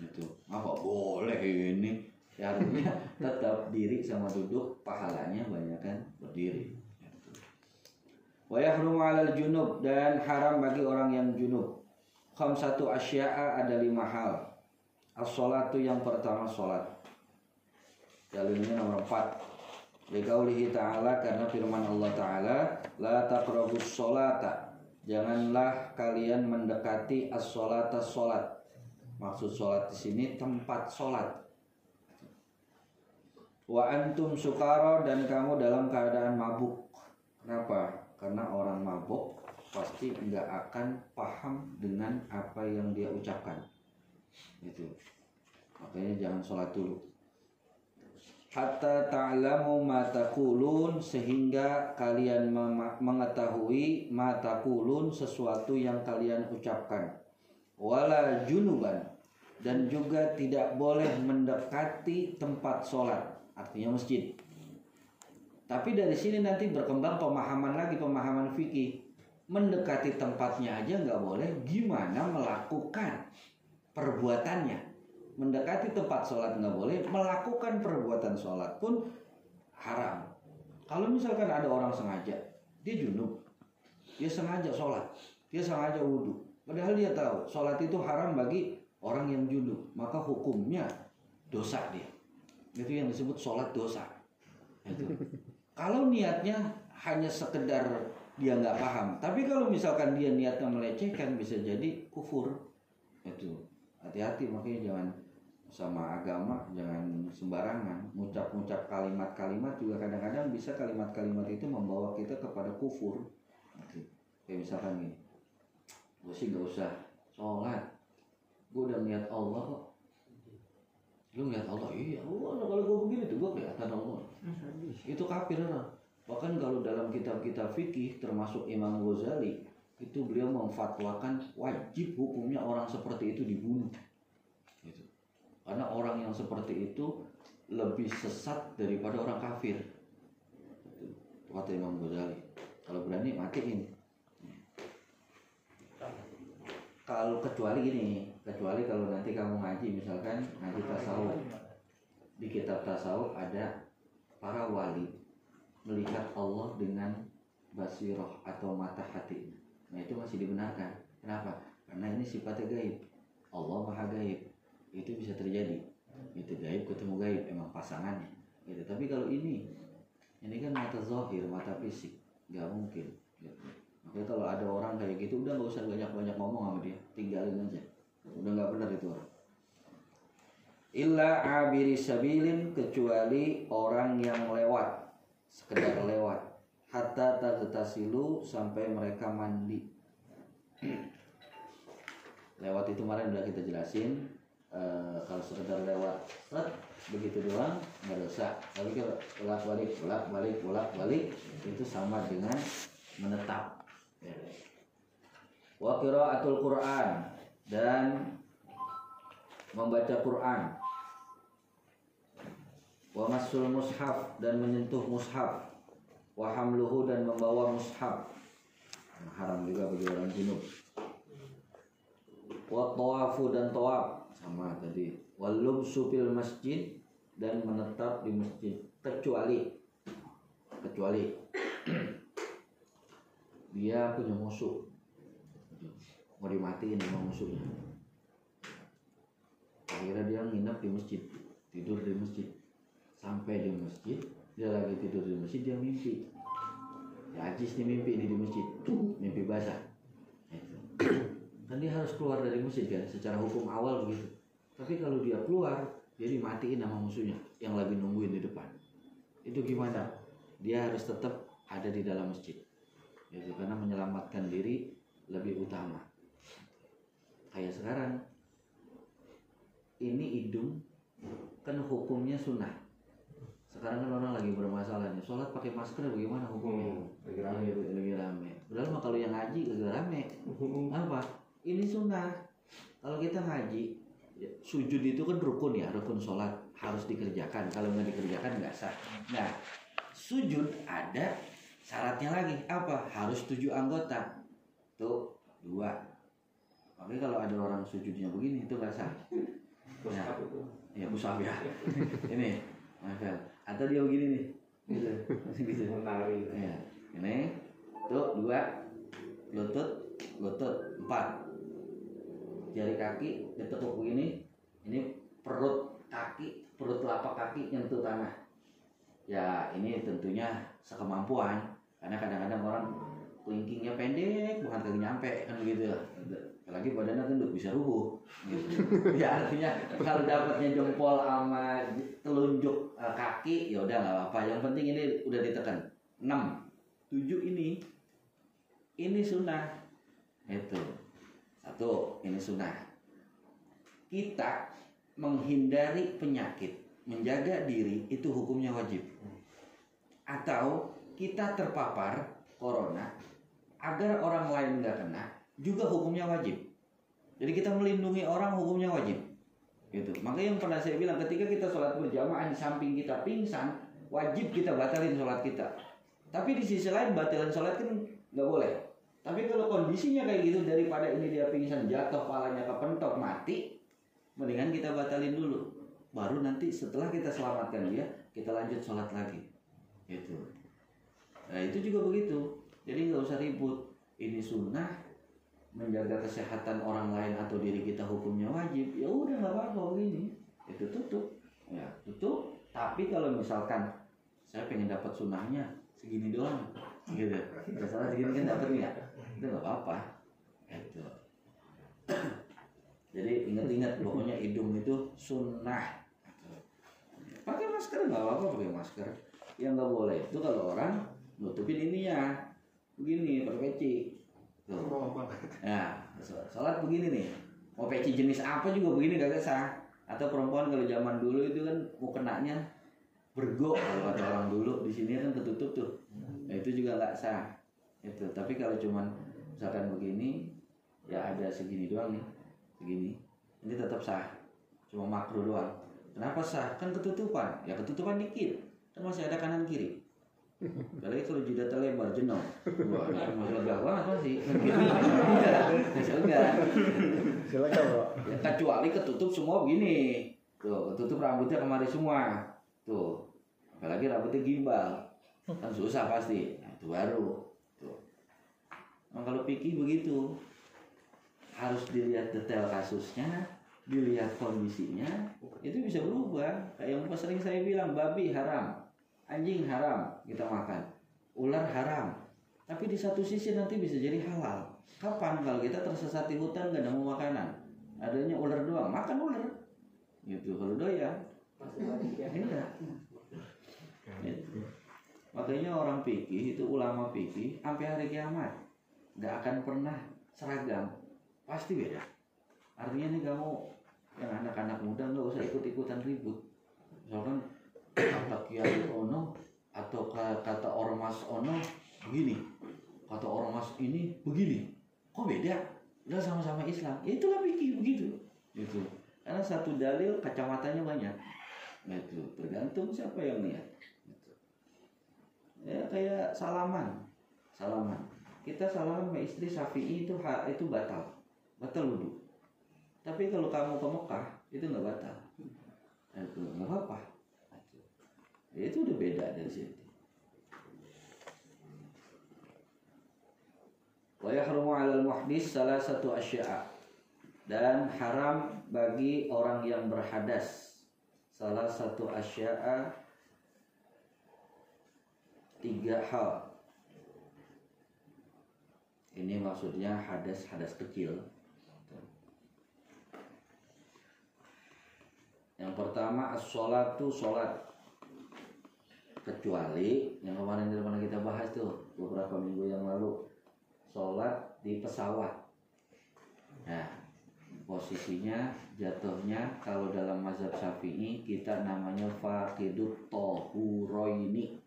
[0.00, 0.24] Gitu.
[0.46, 2.06] Apa boleh ini?
[2.36, 6.76] Ya artinya tetap diri sama duduk pahalanya banyak kan berdiri.
[7.00, 7.30] Gitu.
[8.46, 11.82] wa yahrumu 'alal junub dan haram bagi orang yang junub.
[12.36, 14.56] Khamsatu asya'a ada lima hal.
[15.16, 16.84] As-salatu yang pertama salat
[18.36, 22.58] dalilnya nomor 4 Liqaulihi ta'ala karena firman Allah ta'ala
[23.00, 24.65] La taqrabus sholata
[25.06, 28.42] Janganlah kalian mendekati as-sholata sholat
[29.22, 31.46] Maksud sholat di sini tempat sholat
[33.66, 36.86] Wa antum sukaro dan kamu dalam keadaan mabuk.
[37.42, 37.98] Kenapa?
[38.14, 39.42] Karena orang mabuk
[39.74, 43.58] pasti nggak akan paham dengan apa yang dia ucapkan.
[44.62, 44.86] Itu.
[45.82, 47.15] Makanya jangan sholat dulu
[48.50, 52.54] hatta ta'lamu ma taqulun sehingga kalian
[53.02, 57.10] mengetahui ma taqulun sesuatu yang kalian ucapkan.
[57.76, 59.04] Wala junuban
[59.60, 63.22] dan juga tidak boleh mendekati tempat sholat
[63.56, 64.32] artinya masjid.
[65.66, 69.02] Tapi dari sini nanti berkembang pemahaman lagi pemahaman fikih.
[69.46, 73.30] Mendekati tempatnya aja nggak boleh gimana melakukan
[73.94, 74.85] perbuatannya
[75.36, 79.04] mendekati tempat sholat nggak boleh melakukan perbuatan sholat pun
[79.76, 80.24] haram.
[80.88, 82.34] Kalau misalkan ada orang sengaja
[82.80, 83.44] dia junub.
[84.16, 85.04] Dia sengaja sholat.
[85.52, 89.92] Dia sengaja wudhu padahal dia tahu sholat itu haram bagi orang yang junub.
[89.92, 90.88] Maka hukumnya
[91.52, 92.08] dosa dia.
[92.72, 94.08] Itu yang disebut sholat dosa.
[94.88, 95.04] Itu.
[95.76, 96.56] Kalau niatnya
[97.04, 97.84] hanya sekedar
[98.36, 102.72] dia nggak paham tapi kalau misalkan dia niatnya melecehkan bisa jadi kufur.
[103.20, 103.68] Itu.
[104.00, 105.06] Hati-hati makanya jangan
[105.76, 108.08] sama agama jangan sembarangan.
[108.16, 113.28] Ngucap-ngucap kalimat-kalimat juga kadang-kadang bisa kalimat-kalimat itu membawa kita kepada kufur.
[114.48, 115.16] Kayak misalkan gini
[116.26, 116.90] gue sih nggak usah
[117.36, 117.84] sholat.
[118.72, 119.82] Gue udah niat Allah kok.
[121.36, 121.92] Lu ngeliat Allah?
[121.92, 122.24] Iya.
[122.24, 124.20] Allah kalau gue begini tuh gue kelihatan Allah.
[125.04, 125.84] Itu kafir lah
[126.26, 129.62] bahkan kalau dalam kitab-kitab fikih termasuk Imam Ghazali
[130.02, 133.86] itu beliau memfatwakan wajib hukumnya orang seperti itu dibunuh.
[135.66, 137.26] Karena orang yang seperti itu
[137.66, 139.82] lebih sesat daripada orang kafir.
[141.50, 142.38] Kata Imam Ghazali
[142.86, 143.90] kalau berani matiin.
[147.02, 148.06] Kalau kecuali gini
[148.46, 151.34] kecuali kalau nanti kamu ngaji misalkan ngaji tasawuf.
[152.38, 153.82] Di kitab tasawuf ada
[154.38, 155.10] para wali
[155.82, 157.10] melihat Allah dengan
[157.74, 159.50] basiroh atau mata hati.
[159.90, 161.02] Nah itu masih dibenarkan.
[161.18, 161.58] Kenapa?
[161.90, 163.02] Karena ini sifatnya gaib.
[163.50, 164.45] Allah maha gaib
[164.96, 165.84] itu bisa terjadi.
[166.32, 168.32] Itu gaib ketemu gaib emang pasangannya
[168.64, 168.82] gitu.
[168.88, 169.68] Tapi kalau ini
[170.40, 172.16] ini kan mata zahir mata fisik.
[172.48, 173.06] Nggak mungkin.
[173.36, 173.68] Gitu.
[174.06, 176.96] makanya kalau ada orang kayak gitu udah nggak usah banyak banyak ngomong sama dia.
[177.12, 177.82] Tinggalin aja.
[178.24, 179.28] Udah nggak benar itu orang.
[180.96, 185.12] Illa abiri sabilin kecuali orang yang lewat.
[185.52, 186.40] Sekedar lewat.
[186.88, 189.84] Hatta tagtasilu sampai mereka mandi.
[192.64, 194.35] Lewat itu kemarin udah kita jelasin
[194.76, 196.68] Eh, kalau sekedar lewat set
[197.08, 198.60] begitu doang nggak dosa.
[198.76, 201.24] Tapi kalau bolak balik bolak balik bolak balik
[201.64, 202.52] itu sama dengan
[203.16, 203.80] menetap.
[205.80, 207.08] Wa qiraatul Quran
[207.72, 208.36] dan
[209.72, 210.60] membaca Quran.
[213.16, 215.72] Wa masul mushaf dan menyentuh mushaf.
[216.36, 218.28] Wa hamluhu dan membawa mushaf.
[219.40, 220.60] Haram juga bagi orang junub.
[222.68, 225.18] Wa tawafu dan tawaf sama tadi.
[225.42, 226.94] Walum supil masjid
[227.34, 228.74] dan menetap di masjid.
[229.02, 229.66] Kecuali
[230.86, 231.34] kecuali.
[233.76, 234.86] Dia punya musuh.
[236.40, 237.60] Mau dimatiin sama musuhnya.
[239.92, 241.20] Akhirnya dia nginep di masjid
[241.72, 242.48] tidur di masjid.
[243.20, 244.20] Sampai di masjid
[244.56, 246.28] dia lagi tidur di masjid dia mimpi.
[247.36, 248.64] Ya ajis nih mimpi ini di masjid.
[249.20, 249.76] Mimpi basah.
[251.68, 253.04] Kan dia harus keluar dari masjid kan?
[253.04, 254.35] Secara hukum awal begitu
[254.76, 255.80] tapi kalau dia keluar
[256.16, 258.64] dia dimatiin sama musuhnya yang lagi nungguin di depan.
[259.44, 260.08] Itu gimana?
[260.60, 262.56] Dia harus tetap ada di dalam masjid.
[263.28, 264.96] Gitu karena menyelamatkan diri
[265.28, 266.00] lebih utama.
[267.52, 268.12] Kayak sekarang
[270.00, 270.80] ini hidung
[271.64, 272.72] kan hukumnya sunnah.
[273.76, 275.24] Sekarang kan orang lagi bermasalah nih.
[275.24, 276.96] Sholat pakai masker bagaimana hukumnya?
[277.28, 277.68] Lagi rame.
[277.76, 278.50] Lagi, lagi rame.
[278.72, 280.20] Padahal mah kalau yang ngaji lagi rame.
[280.96, 281.20] Apa?
[281.60, 282.28] Ini sunnah.
[283.04, 283.95] Kalau kita ngaji ya,
[284.60, 287.72] sujud itu kan rukun ya rukun sholat harus dikerjakan.
[287.72, 288.92] Kalau nggak dikerjakan nggak sah.
[289.32, 289.48] Nah
[290.12, 291.40] sujud ada
[291.80, 292.54] syaratnya lagi.
[292.68, 293.08] Apa?
[293.08, 294.44] Harus tujuh anggota.
[295.00, 295.32] Tuh
[295.64, 296.04] dua.
[297.00, 299.10] Oke kalau ada orang sujudnya begini itu nggak sah.
[299.32, 300.12] Itu
[300.96, 301.52] ya musaf ya.
[302.34, 302.60] Ini
[303.00, 304.44] Michael atau dia begini nih.
[304.86, 305.10] Gitu.
[305.72, 305.82] Gitu.
[305.88, 306.44] Menari.
[306.52, 306.76] Ya
[307.16, 307.56] ini
[308.12, 308.84] tuh dua.
[309.54, 311.45] Lutut lutut empat
[312.76, 314.44] jari kaki ditekuk begini
[314.84, 318.44] ini perut kaki perut telapak kaki nyentuh tanah.
[319.26, 322.84] Ya ini tentunya sekemampuan karena kadang-kadang orang
[323.42, 325.90] kelingkingnya pendek bukan kaki nyampe kan begitu
[326.66, 328.18] apalagi badannya gendut bisa rubuh
[328.50, 328.82] gitu.
[329.22, 329.70] ya artinya
[330.02, 331.86] kalau dapatnya jempol sama
[332.26, 334.38] telunjuk eh, kaki ya udah nggak apa-apa.
[334.44, 335.78] Yang penting ini udah ditekan.
[336.20, 336.28] 6
[337.12, 337.22] 7
[337.54, 337.78] ini
[338.98, 339.68] ini sunnah
[340.48, 341.05] itu
[341.66, 342.70] satu ini sunnah.
[344.06, 344.70] Kita
[345.18, 346.78] menghindari penyakit
[347.10, 349.02] menjaga diri itu hukumnya wajib.
[350.22, 352.22] Atau kita terpapar
[352.62, 353.10] corona
[353.82, 355.24] agar orang lain nggak kena
[355.58, 356.54] juga hukumnya wajib.
[357.42, 359.18] Jadi kita melindungi orang hukumnya wajib.
[359.90, 360.14] Gitu.
[360.22, 363.74] Maka yang pernah saya bilang ketika kita sholat berjamaah di samping kita pingsan
[364.06, 365.66] wajib kita batalin sholat kita.
[366.30, 367.90] Tapi di sisi lain batalan sholat kan
[368.34, 368.85] nggak boleh
[369.26, 373.74] tapi kalau kondisinya kayak gitu daripada ini dia pingsan jatuh palanya kepentok mati
[374.38, 375.66] mendingan kita batalin dulu.
[376.14, 379.50] Baru nanti setelah kita selamatkan dia kita lanjut sholat lagi.
[380.06, 380.38] Gitu.
[381.50, 382.62] Nah itu juga begitu.
[382.86, 383.90] Jadi nggak usah ribut.
[384.14, 384.86] Ini sunnah
[385.74, 390.38] menjaga kesehatan orang lain atau diri kita hukumnya wajib ya udah nggak apa-apa begini
[390.70, 391.34] itu tutup.
[391.66, 392.62] Ya tutup.
[392.70, 393.90] Tapi kalau misalkan
[394.46, 395.66] saya pengen dapat sunnahnya
[395.98, 396.62] segini doang.
[397.10, 397.34] Gitu.
[397.90, 399.05] Salah segini kan dapat nggak
[399.36, 399.96] itu nggak apa-apa.
[400.72, 401.04] Itu.
[403.12, 406.04] Jadi ingat-ingat pokoknya hidung itu sunnah.
[407.44, 409.08] Pakai masker nggak apa-apa pakai masker.
[409.60, 411.04] Yang nggak boleh itu kalau orang
[411.36, 412.48] nutupin ininya.
[412.96, 413.92] Begini pakai peci.
[414.64, 414.80] Tuh.
[415.60, 416.00] Ya
[416.50, 417.26] sholat begini nih.
[417.76, 419.76] Mau peci jenis apa juga begini gak sah
[420.08, 422.56] atau perempuan kalau zaman dulu itu kan mau kenanya
[423.36, 425.90] bergo kalau kata orang dulu di sini kan ketutup tuh.
[426.48, 427.52] Nah, itu juga nggak sah.
[428.00, 429.12] Itu tapi kalau cuman
[429.56, 430.52] misalkan begini
[431.08, 432.24] ya ada segini doang nih
[432.76, 433.10] segini
[433.64, 434.28] ini tetap sah
[434.92, 435.72] cuma makro doang
[436.12, 438.60] kenapa sah kan ketutupan ya ketutupan dikit
[438.92, 440.06] kan masih ada kanan kiri
[441.04, 442.40] kalau jidatnya lebar jenong,
[442.88, 443.04] wah
[443.36, 444.36] masih lega banget masih.
[444.40, 446.40] Enggak, masih lega.
[447.44, 448.04] Silakan, Bro.
[448.24, 452.40] Ya, kecuali ketutup semua begini, tuh ketutup rambutnya kemari semua,
[452.88, 453.28] tuh.
[453.76, 455.04] Apalagi rambutnya gimbal,
[455.44, 456.56] kan susah pasti.
[456.56, 457.45] Nah, itu baru,
[459.24, 460.36] kalau pikir begitu,
[461.56, 463.48] harus dilihat detail kasusnya,
[463.88, 465.08] dilihat kondisinya,
[465.64, 466.76] itu bisa berubah.
[466.76, 468.76] Kayak yang sering saya bilang, babi haram,
[469.24, 470.84] anjing haram kita makan,
[471.32, 472.12] ular haram.
[472.66, 474.68] Tapi di satu sisi nanti bisa jadi halal.
[475.00, 477.56] Kapan kalau kita tersesat di hutan gak nemu makanan,
[478.02, 479.46] adanya ular doang, makan ular.
[480.26, 481.14] Gitu kalau doyan.
[481.78, 482.28] Iya.
[484.26, 484.60] Gitu.
[485.30, 488.65] Makanya orang pikir itu ulama pikir sampai hari kiamat
[489.16, 489.96] nggak akan pernah
[490.36, 490.92] seragam,
[491.48, 492.00] pasti beda.
[492.76, 493.48] Artinya nih kamu
[494.20, 496.36] yang anak-anak muda nggak usah ikut-ikutan ribut.
[497.08, 497.40] Misalkan
[497.96, 499.32] kata kiai ono
[499.72, 501.56] atau ka- kata ormas ono
[502.04, 502.36] begini.
[503.08, 504.76] Kata ormas ini begini.
[505.16, 505.54] Kok beda?
[506.04, 507.00] Udah sama-sama Islam.
[507.08, 508.20] Ya itulah pikir begitu.
[508.52, 508.84] Itu
[509.24, 511.14] karena satu dalil kacamatanya banyak.
[511.88, 513.64] Itu tergantung siapa yang lihat
[514.06, 514.30] Gitu.
[515.64, 517.08] ya kayak salaman.
[517.56, 518.15] Salaman
[518.46, 520.14] kita salaman sama istri Syafi'i itu
[520.46, 521.18] itu batal
[521.58, 522.22] batal wudhu
[523.02, 525.16] tapi kalau kamu ke Mekah itu nggak batal
[526.14, 527.16] itu nggak apa-apa
[528.56, 529.84] Ya, itu udah beda dari situ.
[534.24, 536.72] Wa yahrumu 'alal muhdis salah satu asya'a.
[537.44, 540.80] Dan haram bagi orang yang berhadas.
[541.36, 542.96] Salah satu asya'a
[545.60, 546.55] tiga hal.
[549.16, 551.16] Ini maksudnya hadas-hadas kecil.
[555.56, 557.64] Yang pertama as-sholatu sholat.
[559.24, 563.24] Kecuali yang kemarin dari mana kita bahas tuh beberapa minggu yang lalu.
[563.96, 565.32] Sholat di pesawat.
[566.68, 566.86] Nah
[567.64, 574.65] posisinya jatuhnya kalau dalam mazhab syafi'i kita namanya fakidut tohuroini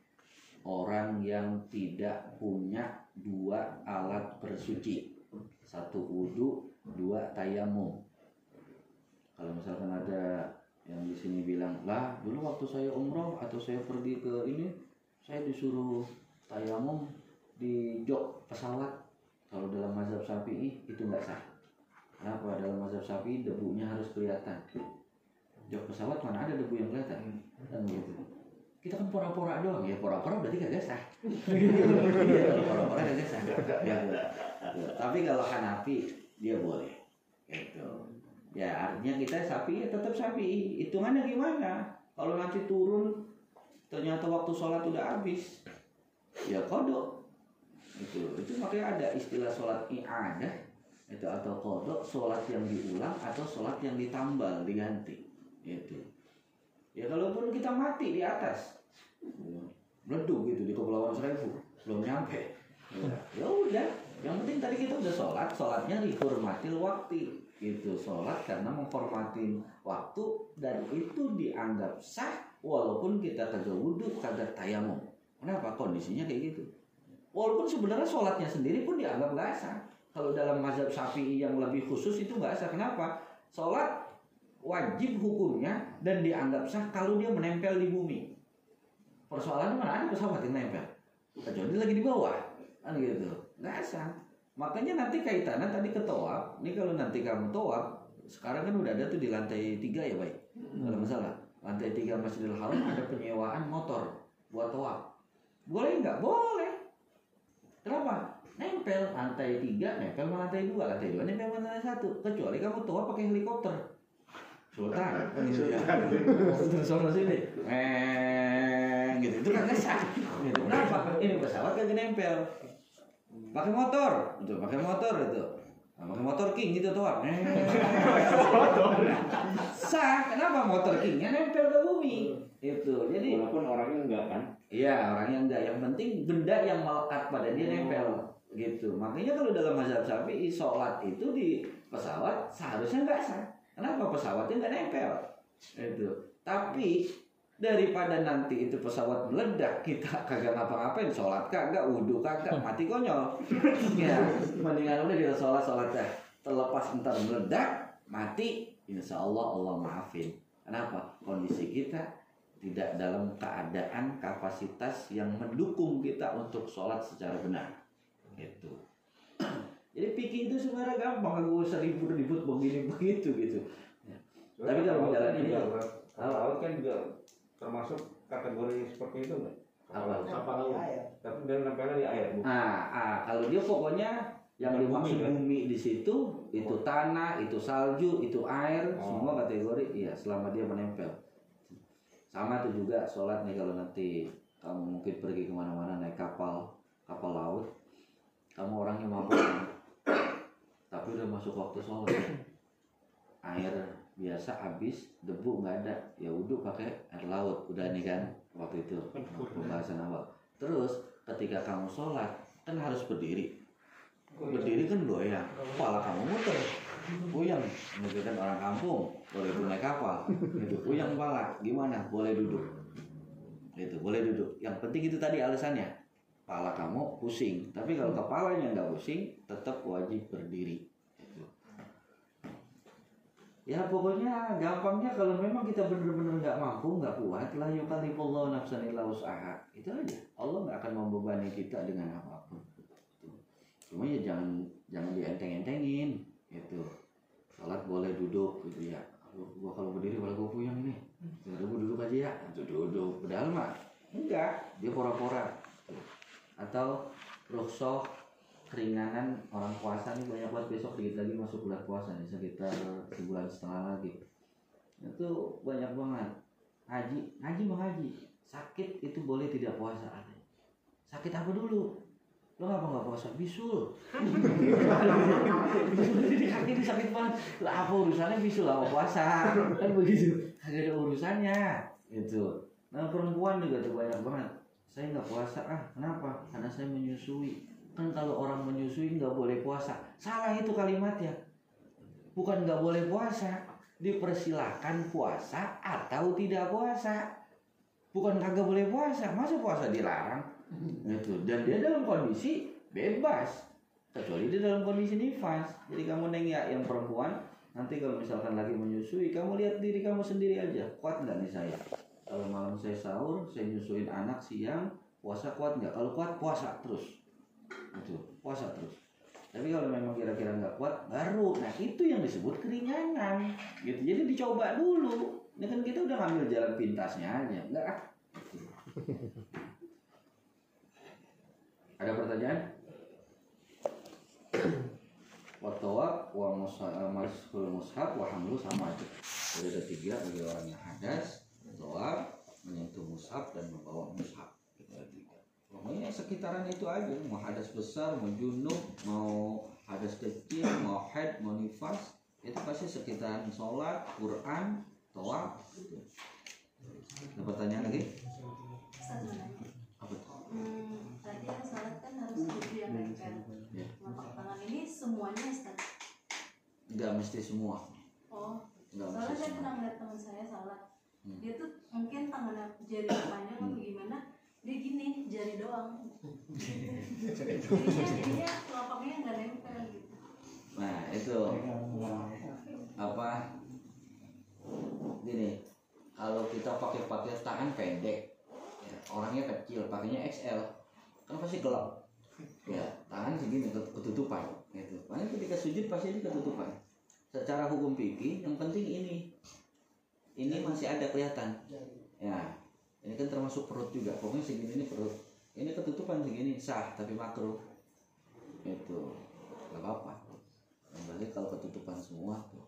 [0.63, 5.15] orang yang tidak punya dua alat bersuci.
[5.63, 8.09] Satu wudhu dua tayamum
[9.39, 10.51] kalau misalkan ada
[10.83, 14.67] yang di sini bilang lah dulu waktu saya umroh atau saya pergi ke ini
[15.23, 16.03] saya disuruh
[16.51, 17.07] tayamum
[17.55, 19.07] di jok pesawat.
[19.49, 21.41] Kalau dalam mazhab syafi'i itu nggak sah.
[22.19, 22.59] Kenapa?
[22.59, 24.59] Dalam mazhab syafi'i debunya harus kelihatan.
[25.71, 27.39] Jok pesawat mana ada debu yang kelihatan?
[27.71, 28.38] Kan gitu
[28.79, 29.83] kita kan pora-pora doang.
[29.83, 31.01] Ya pora-pora berarti kagak sah
[31.51, 34.87] iya kalau pora-pora kagak sah ya, ya.
[34.95, 36.07] tapi kalau Hanafi
[36.39, 36.91] dia boleh.
[37.51, 37.89] Gitu.
[38.55, 40.79] Ya artinya kita sapi ya tetap sapi.
[40.87, 41.99] Hitungannya gimana?
[42.15, 43.27] Kalau nanti turun
[43.91, 45.59] ternyata waktu sholat udah habis
[46.47, 47.27] ya kodok.
[47.99, 50.71] Itu itu makanya ada istilah sholat i'adah
[51.09, 55.19] itu atau kodok sholat yang diulang atau sholat yang ditambal diganti.
[55.67, 56.18] Itu
[56.99, 58.75] ya kalaupun kita mati di atas
[60.03, 61.47] meleduk gitu di kepulauan seribu
[61.87, 62.59] belum nyampe.
[63.37, 63.87] Ya udah.
[64.19, 70.23] Yang penting tadi kita udah sholat sholatnya dihormatil waktu itu sholat karena menghormati waktu
[70.59, 74.99] dan itu dianggap sah walaupun kita kagak wudhu kagak tayamum.
[75.39, 75.71] Kenapa?
[75.79, 76.67] Kondisinya kayak gitu.
[77.31, 79.79] Walaupun sebenarnya sholatnya sendiri pun dianggap nggak sah.
[80.11, 82.67] Kalau dalam mazhab syafi'i yang lebih khusus itu nggak sah.
[82.67, 83.23] Kenapa?
[83.55, 84.08] Sholat
[84.59, 88.19] wajib hukumnya dan dianggap sah kalau dia menempel di bumi.
[89.29, 90.85] Persoalannya mana ada pesawat yang nempel?
[91.39, 92.35] Kecuali lagi di bawah,
[92.81, 93.29] kan gitu.
[93.61, 94.09] Nggak sah.
[94.59, 96.59] Makanya nanti kaitannya tadi ke toab.
[96.59, 100.35] Ini kalau nanti kamu toab, sekarang kan udah ada tuh di lantai tiga ya baik.
[100.57, 101.33] Kalau nggak salah,
[101.63, 105.15] lantai tiga Masjidil Haram ada penyewaan motor buat toab.
[105.69, 106.19] Boleh nggak?
[106.19, 106.91] Boleh.
[107.85, 108.35] Kenapa?
[108.59, 112.09] Nempel lantai tiga, nempel sama lantai dua, lantai dua nempel sama lantai satu.
[112.19, 113.98] Kecuali kamu toab pakai helikopter.
[114.69, 119.97] Sultan, Terus sono sini, eh, gitu itu kan sah.
[120.45, 120.55] Gitu.
[120.55, 121.17] Kenapa?
[121.17, 122.37] Ini pesawat kagak nempel.
[123.49, 125.43] Pakai motor, itu pakai motor itu.
[125.99, 127.03] Nah, pakai motor king gitu tuh.
[127.25, 127.43] Eh.
[129.89, 132.17] sah, kenapa motor kingnya nempel ke bumi?
[132.61, 133.09] Itu.
[133.09, 134.41] Jadi Walaupun orangnya enggak kan.
[134.69, 135.61] Iya, orangnya enggak.
[135.65, 138.07] Yang penting benda yang melekat pada dia nempel
[138.53, 138.95] gitu.
[138.95, 141.47] Makanya kalau dalam mazhab Syafi'i sholat itu di
[141.89, 143.58] pesawat seharusnya enggak sah.
[143.79, 145.11] Kenapa pesawatnya enggak nempel?
[145.79, 146.35] Itu.
[146.43, 147.07] Tapi
[147.55, 153.39] daripada nanti itu pesawat meledak kita kagak ngapa-ngapain sholat kagak wudhu kagak mati konyol.
[153.95, 154.19] Ya
[154.59, 156.09] mendingan udah kita sholat sholat dah.
[156.43, 160.27] Terlepas ntar meledak mati insya Allah Allah maafin.
[160.67, 161.15] Kenapa?
[161.23, 162.03] Kondisi kita
[162.59, 167.71] tidak dalam keadaan kapasitas yang mendukung kita untuk sholat secara benar.
[168.35, 168.88] Gitu
[169.99, 173.59] jadi pikir itu sebenarnya gampang gak usah ribut-ribut begini begitu gitu
[174.55, 175.79] Tapi kalau Laut jalan kan ini- juga,
[176.13, 176.95] kalau laut kan juga
[177.55, 179.55] termasuk kategori seperti itu nggak?
[179.89, 180.51] Apa?
[180.53, 180.75] Laut.
[181.17, 182.25] Tapi dia nempelnya di air.
[182.31, 182.39] Bu.
[182.41, 184.09] nah ah, kalau dia pokoknya
[184.55, 185.31] yang Yang dimaksud bumi, kan?
[185.37, 186.15] bumi di situ
[186.49, 189.19] itu tanah itu salju itu air Oh.
[189.19, 191.07] semua kategori iya selama dia menempel
[192.27, 194.27] sama tuh juga sholat nih kalau nanti
[194.57, 197.65] kamu mungkin pergi ke mana-mana naik kapal kapal laut
[198.51, 199.39] kamu orangnya mabuk
[200.89, 202.09] tapi udah masuk waktu sholat.
[203.55, 203.71] Air
[204.19, 205.95] biasa habis debu nggak ada.
[206.19, 207.63] Ya wudhu pakai air laut.
[207.71, 208.21] Udah nih kan
[208.51, 208.99] waktu itu.
[209.55, 210.27] Pembahasan awal.
[210.59, 212.35] Terus ketika kamu sholat
[212.67, 213.63] kan harus berdiri.
[214.35, 215.47] Berdiri kan goyang.
[215.55, 216.57] Kepala kamu muter.
[217.31, 217.63] Goyang.
[218.03, 219.23] Itu kan orang kampung.
[219.31, 220.27] Boleh naik kapal.
[220.35, 221.55] Itu goyang kepala.
[221.63, 222.03] Gimana?
[222.11, 222.65] Boleh duduk.
[223.79, 224.59] Itu boleh duduk.
[224.59, 225.98] Yang penting itu tadi alasannya
[226.49, 227.69] kepala kamu pusing.
[227.69, 230.89] Tapi kalau kepalanya nggak pusing tetap wajib berdiri.
[231.21, 231.45] Itu.
[233.69, 239.05] ya pokoknya gampangnya kalau memang kita benar-benar nggak mampu nggak kuat lah yukalifullahu nafsan illa
[239.05, 239.61] wus'aha.
[239.77, 240.17] Itu aja.
[240.41, 242.57] Allah nggak akan membebani kita dengan apa pun.
[242.81, 242.97] Itu.
[243.93, 246.25] cuma ya jangan jangan dienteng-entengin.
[246.49, 246.81] Gitu.
[247.53, 248.97] Sholat boleh duduk gitu ya.
[249.37, 250.97] Gua, kalau berdiri malah gua puyeng ini
[251.45, 252.31] udah gua duduk aja ya.
[252.57, 253.21] Itu duduk.
[253.21, 253.69] Padahal mah
[254.17, 254.81] enggak.
[254.81, 255.68] Dia pora-pora.
[256.59, 257.07] Atau
[257.47, 258.03] rukhsah
[258.69, 262.69] keringanan orang puasa nih banyak banget besok dikit lagi masuk bulan puasa nih sekitar
[263.15, 264.13] sebulan setengah lagi.
[265.01, 266.29] Itu banyak banget.
[266.85, 268.13] Haji haji mau haji.
[268.45, 270.09] Sakit itu boleh tidak puasa
[271.09, 272.05] sakit apa dulu?
[272.59, 273.27] Lo ngapa nggak puasa?
[273.39, 273.95] Bisul.
[275.95, 277.33] Bisul di kaki ini sakit banget.
[277.63, 278.67] Lah apa urusannya bisul?
[278.67, 279.55] Sama puasa.
[279.55, 280.37] Kan begitu.
[280.59, 281.59] Ada urusannya.
[282.11, 282.67] Itu.
[282.91, 284.58] Nah perempuan juga tuh banyak banget
[284.89, 286.49] saya nggak puasa ah kenapa?
[286.49, 287.63] Karena saya menyusui.
[287.93, 289.95] Kan kalau orang menyusui nggak boleh puasa.
[290.17, 291.33] Salah itu kalimatnya
[292.33, 293.67] bukan nggak boleh puasa
[293.99, 297.35] dipersilahkan puasa atau tidak puasa.
[298.09, 300.41] Bukan kagak boleh puasa masa puasa dilarang?
[301.05, 303.69] Itu dan dia dalam kondisi bebas
[304.09, 305.69] kecuali dia dalam kondisi nifas.
[305.93, 307.37] Jadi kamu neng ya yang perempuan
[307.77, 310.89] nanti kalau misalkan lagi menyusui kamu lihat diri kamu sendiri aja.
[310.97, 311.77] Kuat nggak nih saya
[312.29, 315.97] kalau malam saya sahur saya nyusuin anak siang puasa kuat nggak?
[315.97, 317.25] Kalau kuat puasa terus.
[317.73, 319.01] Itu puasa terus.
[319.49, 321.57] Tapi kalau memang kira-kira nggak kuat baru.
[321.57, 323.57] Nah itu yang disebut keringanan.
[323.81, 325.41] Gitu jadi dicoba dulu.
[325.57, 327.59] Ini kan kita udah ngambil jalan pintasnya aja.
[327.65, 327.99] Enggak ah.
[331.97, 332.59] Ada pertanyaan?
[335.59, 336.55] Watawa wa
[337.73, 339.07] mushaf wa hamlu sama aja.
[339.57, 341.48] Jadi ada tiga bagi orang yang hadas
[341.79, 342.27] Watawa
[342.67, 344.51] menyentuh mushaf dan membawa mushaf
[345.71, 348.75] pokoknya sekitaran itu aja mau hadas besar mau junub
[349.07, 354.83] mau hadas kecil mau haid mau nifas itu pasti sekitaran sholat Quran
[355.15, 356.03] tawaf gitu.
[357.15, 358.01] ada pertanyaan lagi
[360.03, 363.61] apa tuh Hmm, tadi kan salat kan harus duduk yang nempel.
[363.69, 363.85] Ya.
[364.01, 365.77] Telapak tangan ini semuanya Ustaz.
[366.89, 367.85] nggak mesti semua
[368.33, 370.89] Oh, nggak soalnya saya pernah ngeliat teman saya salat.
[371.29, 371.37] Hmm.
[371.45, 374.17] Dia tuh mungkin tangannya jari panjang atau gimana,
[374.65, 376.09] dia gini jari doang.
[378.89, 380.15] jadinya nggak nempel gitu.
[380.79, 381.37] nah itu.
[382.97, 383.29] Apa?
[385.21, 385.49] Gini
[386.17, 388.35] kalau kita pakai pakai tangan pendek
[388.83, 390.59] ya, orangnya kecil pakainya XL
[391.29, 392.09] kan pasti gelap.
[392.65, 394.97] Ya tangan segini ket- ketutupan gitu.
[395.07, 396.73] Makanya ketika sujud pasti ini ketutupan.
[397.29, 399.37] Secara hukum fikih yang penting ini
[400.39, 401.59] ini masih ada kelihatan
[402.23, 402.55] ya
[403.03, 405.11] ini kan termasuk perut juga pokoknya segini ini perut
[405.59, 407.59] ini ketutupan segini sah tapi makruh
[408.63, 408.99] itu
[409.75, 410.15] nggak apa-apa
[410.95, 412.63] yang penting kalau ketutupan semua tuh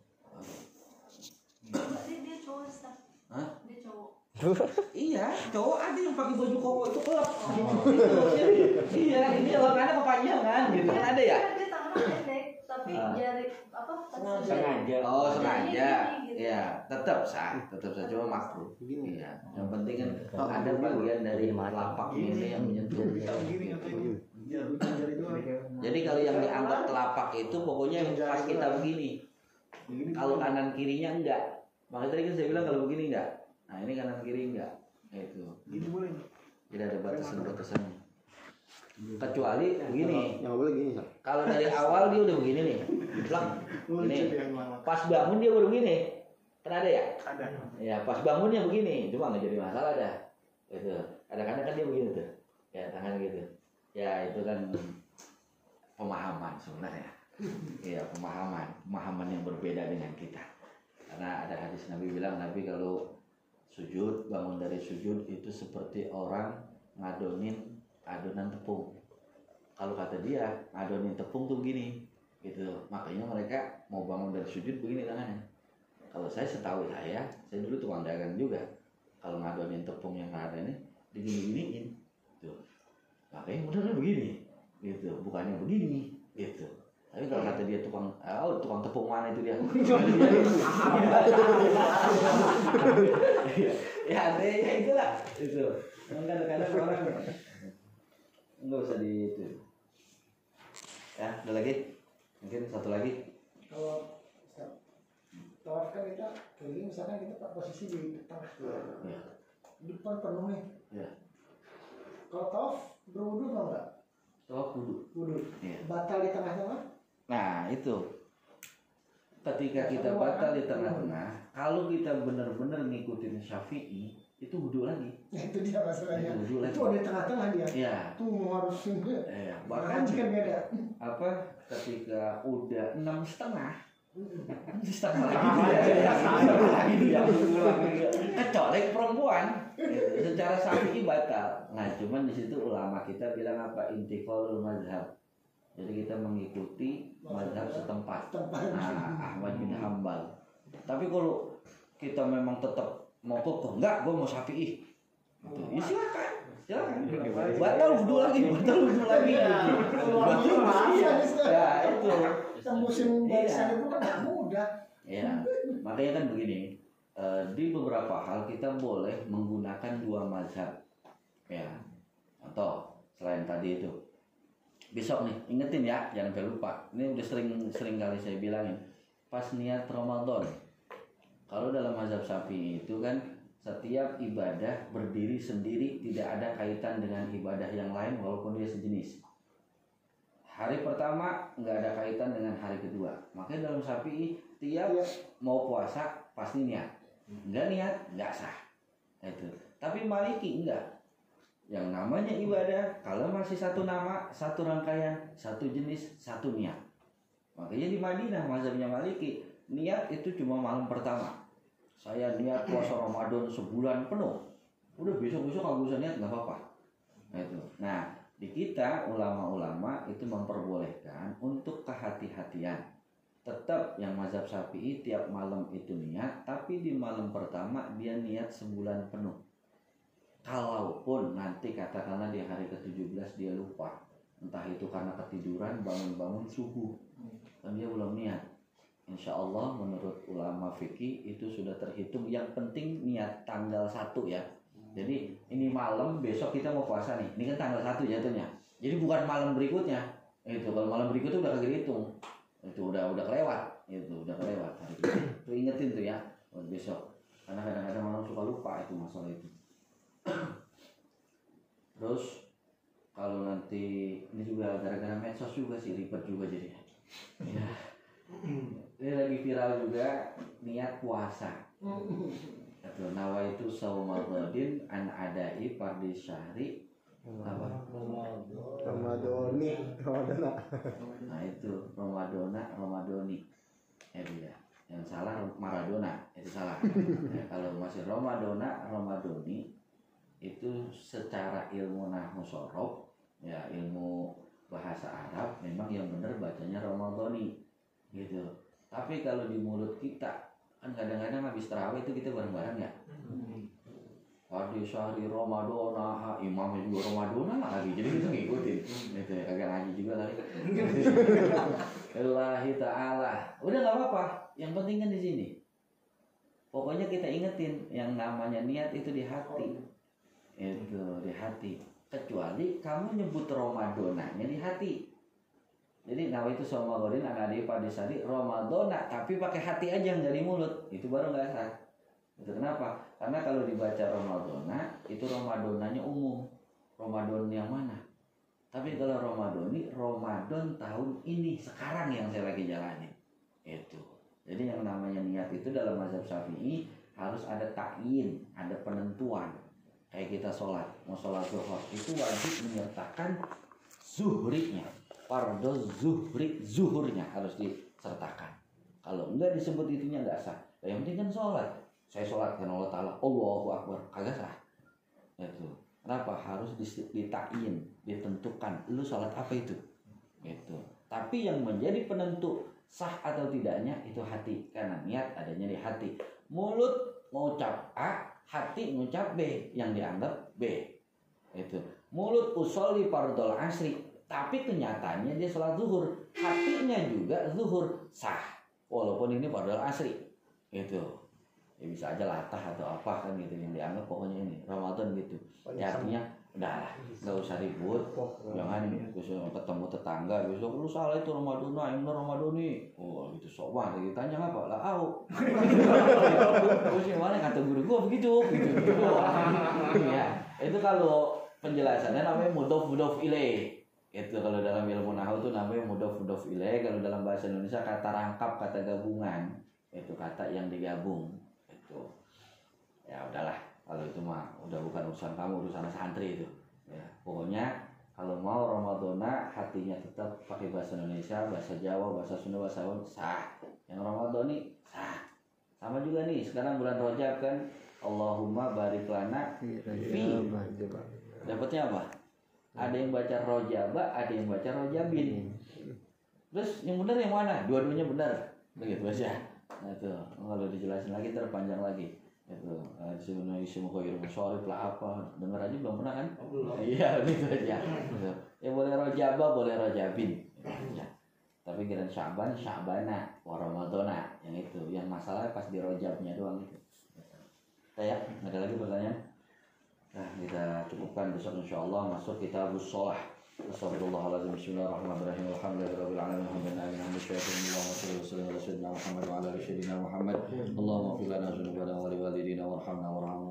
[1.72, 2.96] berarti dia cowok Ustaz.
[3.32, 3.48] Hah?
[3.64, 4.10] dia cowok
[4.96, 7.30] Iya, cowok ada yang pakai baju koko itu kelap.
[7.52, 7.78] Gitu.
[8.98, 11.38] iya, ini lengannya kepanjangan gitu kan ada ya?
[11.46, 12.31] Kan dia tangannya pendek
[12.72, 13.12] tapi Ah.
[13.12, 14.98] jari apa pas Sengaja.
[15.04, 15.90] Oh, sengaja.
[16.24, 16.40] gitu.
[16.40, 18.72] Iya, tetap sah, tetap sah cuma makruh.
[18.80, 19.20] Begini.
[19.20, 20.10] Iya, yang penting kan
[20.48, 23.12] ada bagian dari telapak ini yang menyentuh.
[25.82, 29.28] Jadi kalau yang diangkat telapak itu pokoknya pas kita begini.
[30.16, 31.44] Kalau kanan kirinya enggak.
[31.92, 33.30] Makanya tadi kan saya bilang kalau begini enggak.
[33.68, 34.72] Nah, ini kanan kiri enggak.
[35.12, 35.44] Itu.
[35.68, 36.12] Gini boleh.
[36.72, 38.01] Tidak ada batasan-batasannya.
[38.96, 40.44] Kecuali begini.
[40.44, 40.92] Yang boleh gini.
[41.24, 42.80] Kalau dari awal dia udah begini nih.
[43.28, 43.46] Plak.
[43.88, 44.18] Ini.
[44.84, 45.96] Pas bangun dia baru begini.
[46.62, 47.04] Kan ada ya?
[47.26, 47.46] Ada.
[47.82, 49.10] Ya, pas bangunnya begini.
[49.10, 50.16] Cuma nggak jadi masalah dah.
[50.70, 50.94] Itu.
[51.26, 52.28] Kadang-kadang kan dia begini tuh.
[52.72, 53.42] Ya, tangan gitu.
[53.98, 54.60] Ya, itu kan
[55.98, 57.10] pemahaman sebenarnya.
[57.82, 58.68] Iya, pemahaman.
[58.86, 60.44] Pemahaman yang berbeda dengan kita.
[61.10, 63.20] Karena ada hadis Nabi bilang, Nabi kalau
[63.74, 66.56] sujud, bangun dari sujud itu seperti orang
[66.96, 67.71] ngadonin
[68.18, 69.00] adonan tepung.
[69.76, 70.46] Kalau kata dia,
[70.76, 72.06] ngadonin tepung tuh begini.
[72.42, 72.70] Gitu.
[72.94, 75.42] Makanya mereka mau bangun dari sujud begini tangannya.
[76.12, 78.60] Kalau saya setahu saya, saya dulu tukang dagang juga.
[79.22, 80.76] Kalau ngadonin tepung yang ada ini,
[81.16, 81.86] digini-giniin.
[82.44, 82.62] Tuh.
[83.34, 84.46] Makanya modalnya begini.
[84.82, 85.10] Gitu.
[85.24, 86.14] Bukannya begini.
[86.38, 86.68] Gitu.
[87.12, 89.60] Tapi kalau kata dia tukang, oh tukang tepung mana itu dia?
[94.08, 95.66] ya ada ya itulah itu.
[96.08, 97.04] Kadang-kadang orang
[98.62, 99.42] nggak usah di itu.
[101.18, 101.74] Ya, ada lagi?
[102.42, 103.12] Mungkin satu lagi.
[103.68, 104.22] Kalau
[105.62, 106.28] tawaf kan kita
[106.60, 108.42] gini misalkan kita posisi di depan
[109.06, 109.22] Ya.
[109.78, 111.08] di depan penuh nih Ya.
[112.34, 113.86] kalau tawaf berwudu nggak
[114.50, 115.06] Tawaf wudhu.
[115.14, 115.86] wudu Iya.
[115.86, 116.82] batal di tengah-tengah
[117.30, 118.21] Nah itu
[119.42, 125.10] ketika kita batal di tengah-tengah, kalau kita benar-benar ngikutin Syafi'i itu wudhu lagi.
[125.30, 126.74] ya itu dia masalahnya Itu lagi.
[126.74, 128.78] itu ada di tengah-tengah dia Ya, tuh mau harus
[129.30, 129.54] ya.
[129.66, 130.58] bahkan jika beda
[130.98, 131.30] apa
[131.70, 133.70] ketika udah enam setengah
[134.84, 137.22] setengah lagi dia
[138.36, 140.14] kecolek perempuan Gitu.
[140.22, 141.74] secara Syafi'i batal.
[141.74, 145.18] Nah cuman di situ ulama kita bilang apa intiqalul mazhab.
[145.82, 146.90] Jadi kita mengikuti
[147.26, 148.30] mazhab setempat.
[148.30, 150.38] tempat Nah, Ahmad bin Hambal.
[150.86, 151.58] Tapi kalau
[151.98, 154.86] kita memang tetap mau kokoh, enggak, gue mau Syafi'i.
[155.42, 155.64] Gitu.
[155.74, 156.32] Ya silakan,
[156.70, 156.98] silakan.
[157.58, 159.34] Batal wudhu lagi, batal wudhu lagi.
[159.42, 160.58] Batal
[160.94, 161.12] Iya,
[161.50, 162.10] Ya itu.
[162.62, 163.42] tembusin Iya.
[163.42, 164.68] barisan itu kan mudah
[165.02, 165.42] Ya,
[165.82, 166.78] makanya kan begini.
[167.12, 170.80] eh, di beberapa hal kita boleh menggunakan dua mazhab.
[171.52, 171.68] Ya,
[172.40, 173.92] contoh selain tadi itu.
[174.92, 176.72] Besok nih, ingetin ya, jangan sampai lupa.
[176.92, 178.76] Ini udah sering sering kali saya bilangin.
[179.32, 180.44] Pas niat Ramadan,
[181.48, 183.20] kalau dalam mazhab Syafi'i itu kan
[183.60, 189.24] setiap ibadah berdiri sendiri tidak ada kaitan dengan ibadah yang lain walaupun dia sejenis.
[190.48, 193.16] Hari pertama nggak ada kaitan dengan hari kedua.
[193.36, 195.04] Makanya dalam Syafi'i tiap Iya.
[195.40, 196.88] mau puasa pasti niat.
[197.28, 198.58] Nggak niat nggak sah.
[199.24, 199.48] Itu.
[199.80, 201.01] Tapi Maliki enggak.
[201.72, 206.76] Yang namanya ibadah kalau masih satu nama, satu rangkaian, satu jenis, satu niat.
[207.56, 211.48] Makanya di Madinah mazhabnya Maliki niat itu cuma malam pertama.
[211.96, 214.36] Saya niat puasa Ramadan sebulan penuh.
[215.00, 216.76] Udah besok-besok kalau bisa niat nggak apa-apa.
[217.32, 217.62] Nah, itu.
[217.80, 218.00] Nah,
[218.36, 222.84] di kita ulama-ulama itu memperbolehkan untuk kehati-hatian.
[223.48, 229.08] Tetap yang mazhab Syafi'i tiap malam itu niat, tapi di malam pertama dia niat sebulan
[229.08, 229.34] penuh.
[230.42, 234.02] Kalaupun nanti katakanlah di hari ke-17 dia lupa,
[234.42, 236.98] entah itu karena ketiduran, bangun-bangun subuh,
[237.62, 238.42] dan dia belum niat.
[239.12, 242.32] Insya Allah menurut ulama fikih itu sudah terhitung.
[242.32, 244.42] Yang penting niat tanggal 1 ya.
[244.96, 247.30] Jadi ini malam besok kita mau puasa nih.
[247.36, 248.48] Ini kan tanggal 1 jatuhnya.
[248.80, 250.00] Jadi bukan malam berikutnya.
[250.48, 252.04] Itu kalau malam berikutnya udah kagak dihitung.
[252.64, 253.62] Itu udah udah kelewat.
[253.92, 254.74] Itu udah kelewat.
[254.96, 255.04] Itu.
[255.52, 256.18] Ingetin tuh ya
[256.56, 257.12] buat besok.
[257.44, 259.48] Karena kadang-kadang orang suka lupa itu masalah itu.
[262.02, 262.24] Terus
[263.14, 263.86] kalau nanti
[264.34, 266.70] ini juga gara-gara medsos juga sih ribet juga jadi.
[267.44, 267.68] Ya.
[269.02, 271.70] ini lagi viral juga niat puasa.
[272.82, 276.90] Itu nawa itu saumadodin an adai pardi syahri.
[277.22, 277.86] Apa?
[278.82, 280.58] Ramadhani, Ramadhana.
[281.30, 283.46] nah itu Ramadona Ramadoni
[284.10, 284.54] ya dia
[284.92, 286.28] yang salah Maradona.
[286.36, 286.82] Itu salah.
[287.32, 289.71] Ya, kalau masih Ramadona Ramadoni
[290.42, 293.14] itu secara ilmu nahwu sorof
[293.46, 294.34] ya ilmu
[294.74, 297.62] bahasa Arab memang yang benar bacanya Ramadhani
[298.10, 298.42] gitu
[298.90, 300.50] tapi kalau di mulut kita
[300.82, 302.92] kan kadang-kadang habis terawih itu kita bareng-bareng ya
[304.52, 308.80] Adi Syahri Ramadona, ha, imamnya juga Ramadona lagi, jadi kita ngikutin.
[309.24, 310.36] Itu ya, kagak ngaji juga lagi.
[312.20, 313.34] Allahi Ta'ala.
[313.64, 314.24] Udah nggak apa-apa,
[314.60, 315.48] yang penting kan di sini.
[316.68, 319.91] Pokoknya kita ingetin yang namanya niat itu di hati.
[320.62, 321.82] Itu di hati.
[322.12, 324.94] Kecuali kamu nyebut Ramadonanya di hati.
[326.06, 330.86] Jadi nawa itu sama gorin anadi padesari Ramadona tapi pakai hati aja nggak di mulut
[330.94, 331.72] itu baru nggak sah.
[332.38, 333.02] Itu kenapa?
[333.18, 336.46] Karena kalau dibaca Ramadona itu Ramadonanya umum.
[337.02, 337.98] Ramadan yang mana?
[338.70, 343.10] Tapi kalau Ramadoni Ramadan tahun ini sekarang yang saya lagi jalani.
[343.66, 343.98] Itu.
[344.46, 349.54] Jadi yang namanya niat itu dalam mazhab Syafi'i harus ada takyin, ada penentuan.
[350.12, 353.40] Kayak kita sholat, mau sholat zuhur itu wajib menyertakan
[354.04, 354.84] zuhrinya.
[355.32, 355.72] Fardo
[356.04, 358.52] zuhri, zuhurnya harus disertakan.
[359.00, 360.60] Kalau enggak disebut itunya enggak sah.
[360.84, 361.70] Yang penting kan sholat.
[362.12, 364.54] Saya sholat karena Allah Ta'ala, Allahu Akbar, kagak sah.
[365.40, 365.72] Itu.
[366.04, 366.36] Kenapa?
[366.36, 366.76] Harus
[367.16, 368.84] ditakyin, ditentukan.
[368.92, 369.72] Lu sholat apa itu?
[370.44, 370.76] Gitu.
[371.08, 374.68] Tapi yang menjadi penentu sah atau tidaknya itu hati.
[374.76, 376.20] Karena niat adanya di hati.
[376.52, 379.72] Mulut ngucap A, hati ngucap B.
[379.72, 380.92] Yang dianggap B.
[381.56, 381.80] Itu.
[382.12, 383.96] Mulut usolli fardol asri.
[384.28, 386.12] Tapi kenyataannya dia sholat zuhur.
[386.36, 388.12] Hatinya juga zuhur.
[388.12, 388.60] Sah.
[388.92, 390.12] Walaupun ini fardol asri.
[390.76, 391.00] Itu.
[391.80, 395.36] Ya bisa aja latah atau apa kan gitu yang dianggap pokoknya ini Ramadan gitu.
[395.76, 396.24] Ya artinya
[396.56, 396.92] udahlah
[397.24, 398.04] nggak usah ribut.
[398.56, 402.76] Jangan besok ketemu tetangga besok lu salah itu Ramadan nah ini Ramadan nih.
[402.96, 405.28] Oh gitu sok banget ditanya apa lah au.
[406.88, 409.04] Terus yang mana kata guru gua begitu gitu gitu
[410.08, 413.76] ya itu kalau penjelasannya namanya mudof mudof ile.
[414.12, 416.80] Itu kalau dalam ilmu nahu itu namanya mudof mudof ile.
[416.80, 419.52] Kalau dalam bahasa Indonesia kata rangkap kata gabungan.
[419.92, 421.36] Itu kata yang digabung.
[421.68, 422.12] Itu.
[423.08, 426.48] Ya udahlah kalau itu mah udah bukan urusan kamu urusan santri itu.
[426.88, 427.76] Ya pokoknya
[428.16, 433.52] kalau mau Ramadana hatinya tetap pakai bahasa Indonesia bahasa Jawa bahasa Sunda bahasa Jawa sah.
[433.92, 435.28] Yang Ramadhani sah.
[435.76, 437.56] Sama juga nih sekarang bulan Rajab kan
[438.00, 439.84] Allahumma barik lana fi.
[441.44, 442.08] Dapatnya apa?
[442.72, 445.52] Ada yang baca rojaba ada yang baca rojabin.
[446.56, 447.68] Terus yang benar yang mana?
[447.68, 448.56] Dua-duanya benar.
[448.80, 449.36] Begitu aja.
[449.84, 450.08] Nah itu.
[450.16, 452.21] Kalau dijelasin lagi terpanjang lagi
[452.52, 452.76] itu
[453.22, 455.32] sebenarnya isim khair musyarif lah apa?
[455.40, 456.28] Dengar aja belum pernah kan?
[456.80, 457.78] Iya gitu aja.
[458.60, 460.44] Ya boleh rojaba boleh rojabin.
[460.94, 461.08] Ya.
[461.62, 464.82] tapi kira syaban syabana wa ramadana yang itu.
[464.92, 466.78] Yang masalah pas di rojabnya doang itu.
[468.02, 469.18] Ya ada lagi pertanyaan?
[470.12, 472.42] Nah kita cukupkan besok insyaallah masuk
[473.62, 479.38] kitab sholah Astagfirullahaladzim Bismillahirrahmanirrahim Alhamdulillahirabbil alamin Alhamdulillah Allahumma shalli wa sallim ala sayyidina Muhammad wa
[479.38, 480.38] ala ali sayyidina Muhammad
[480.78, 483.50] Allahumma fil lana dzunubana wa li walidina warhamna warhamna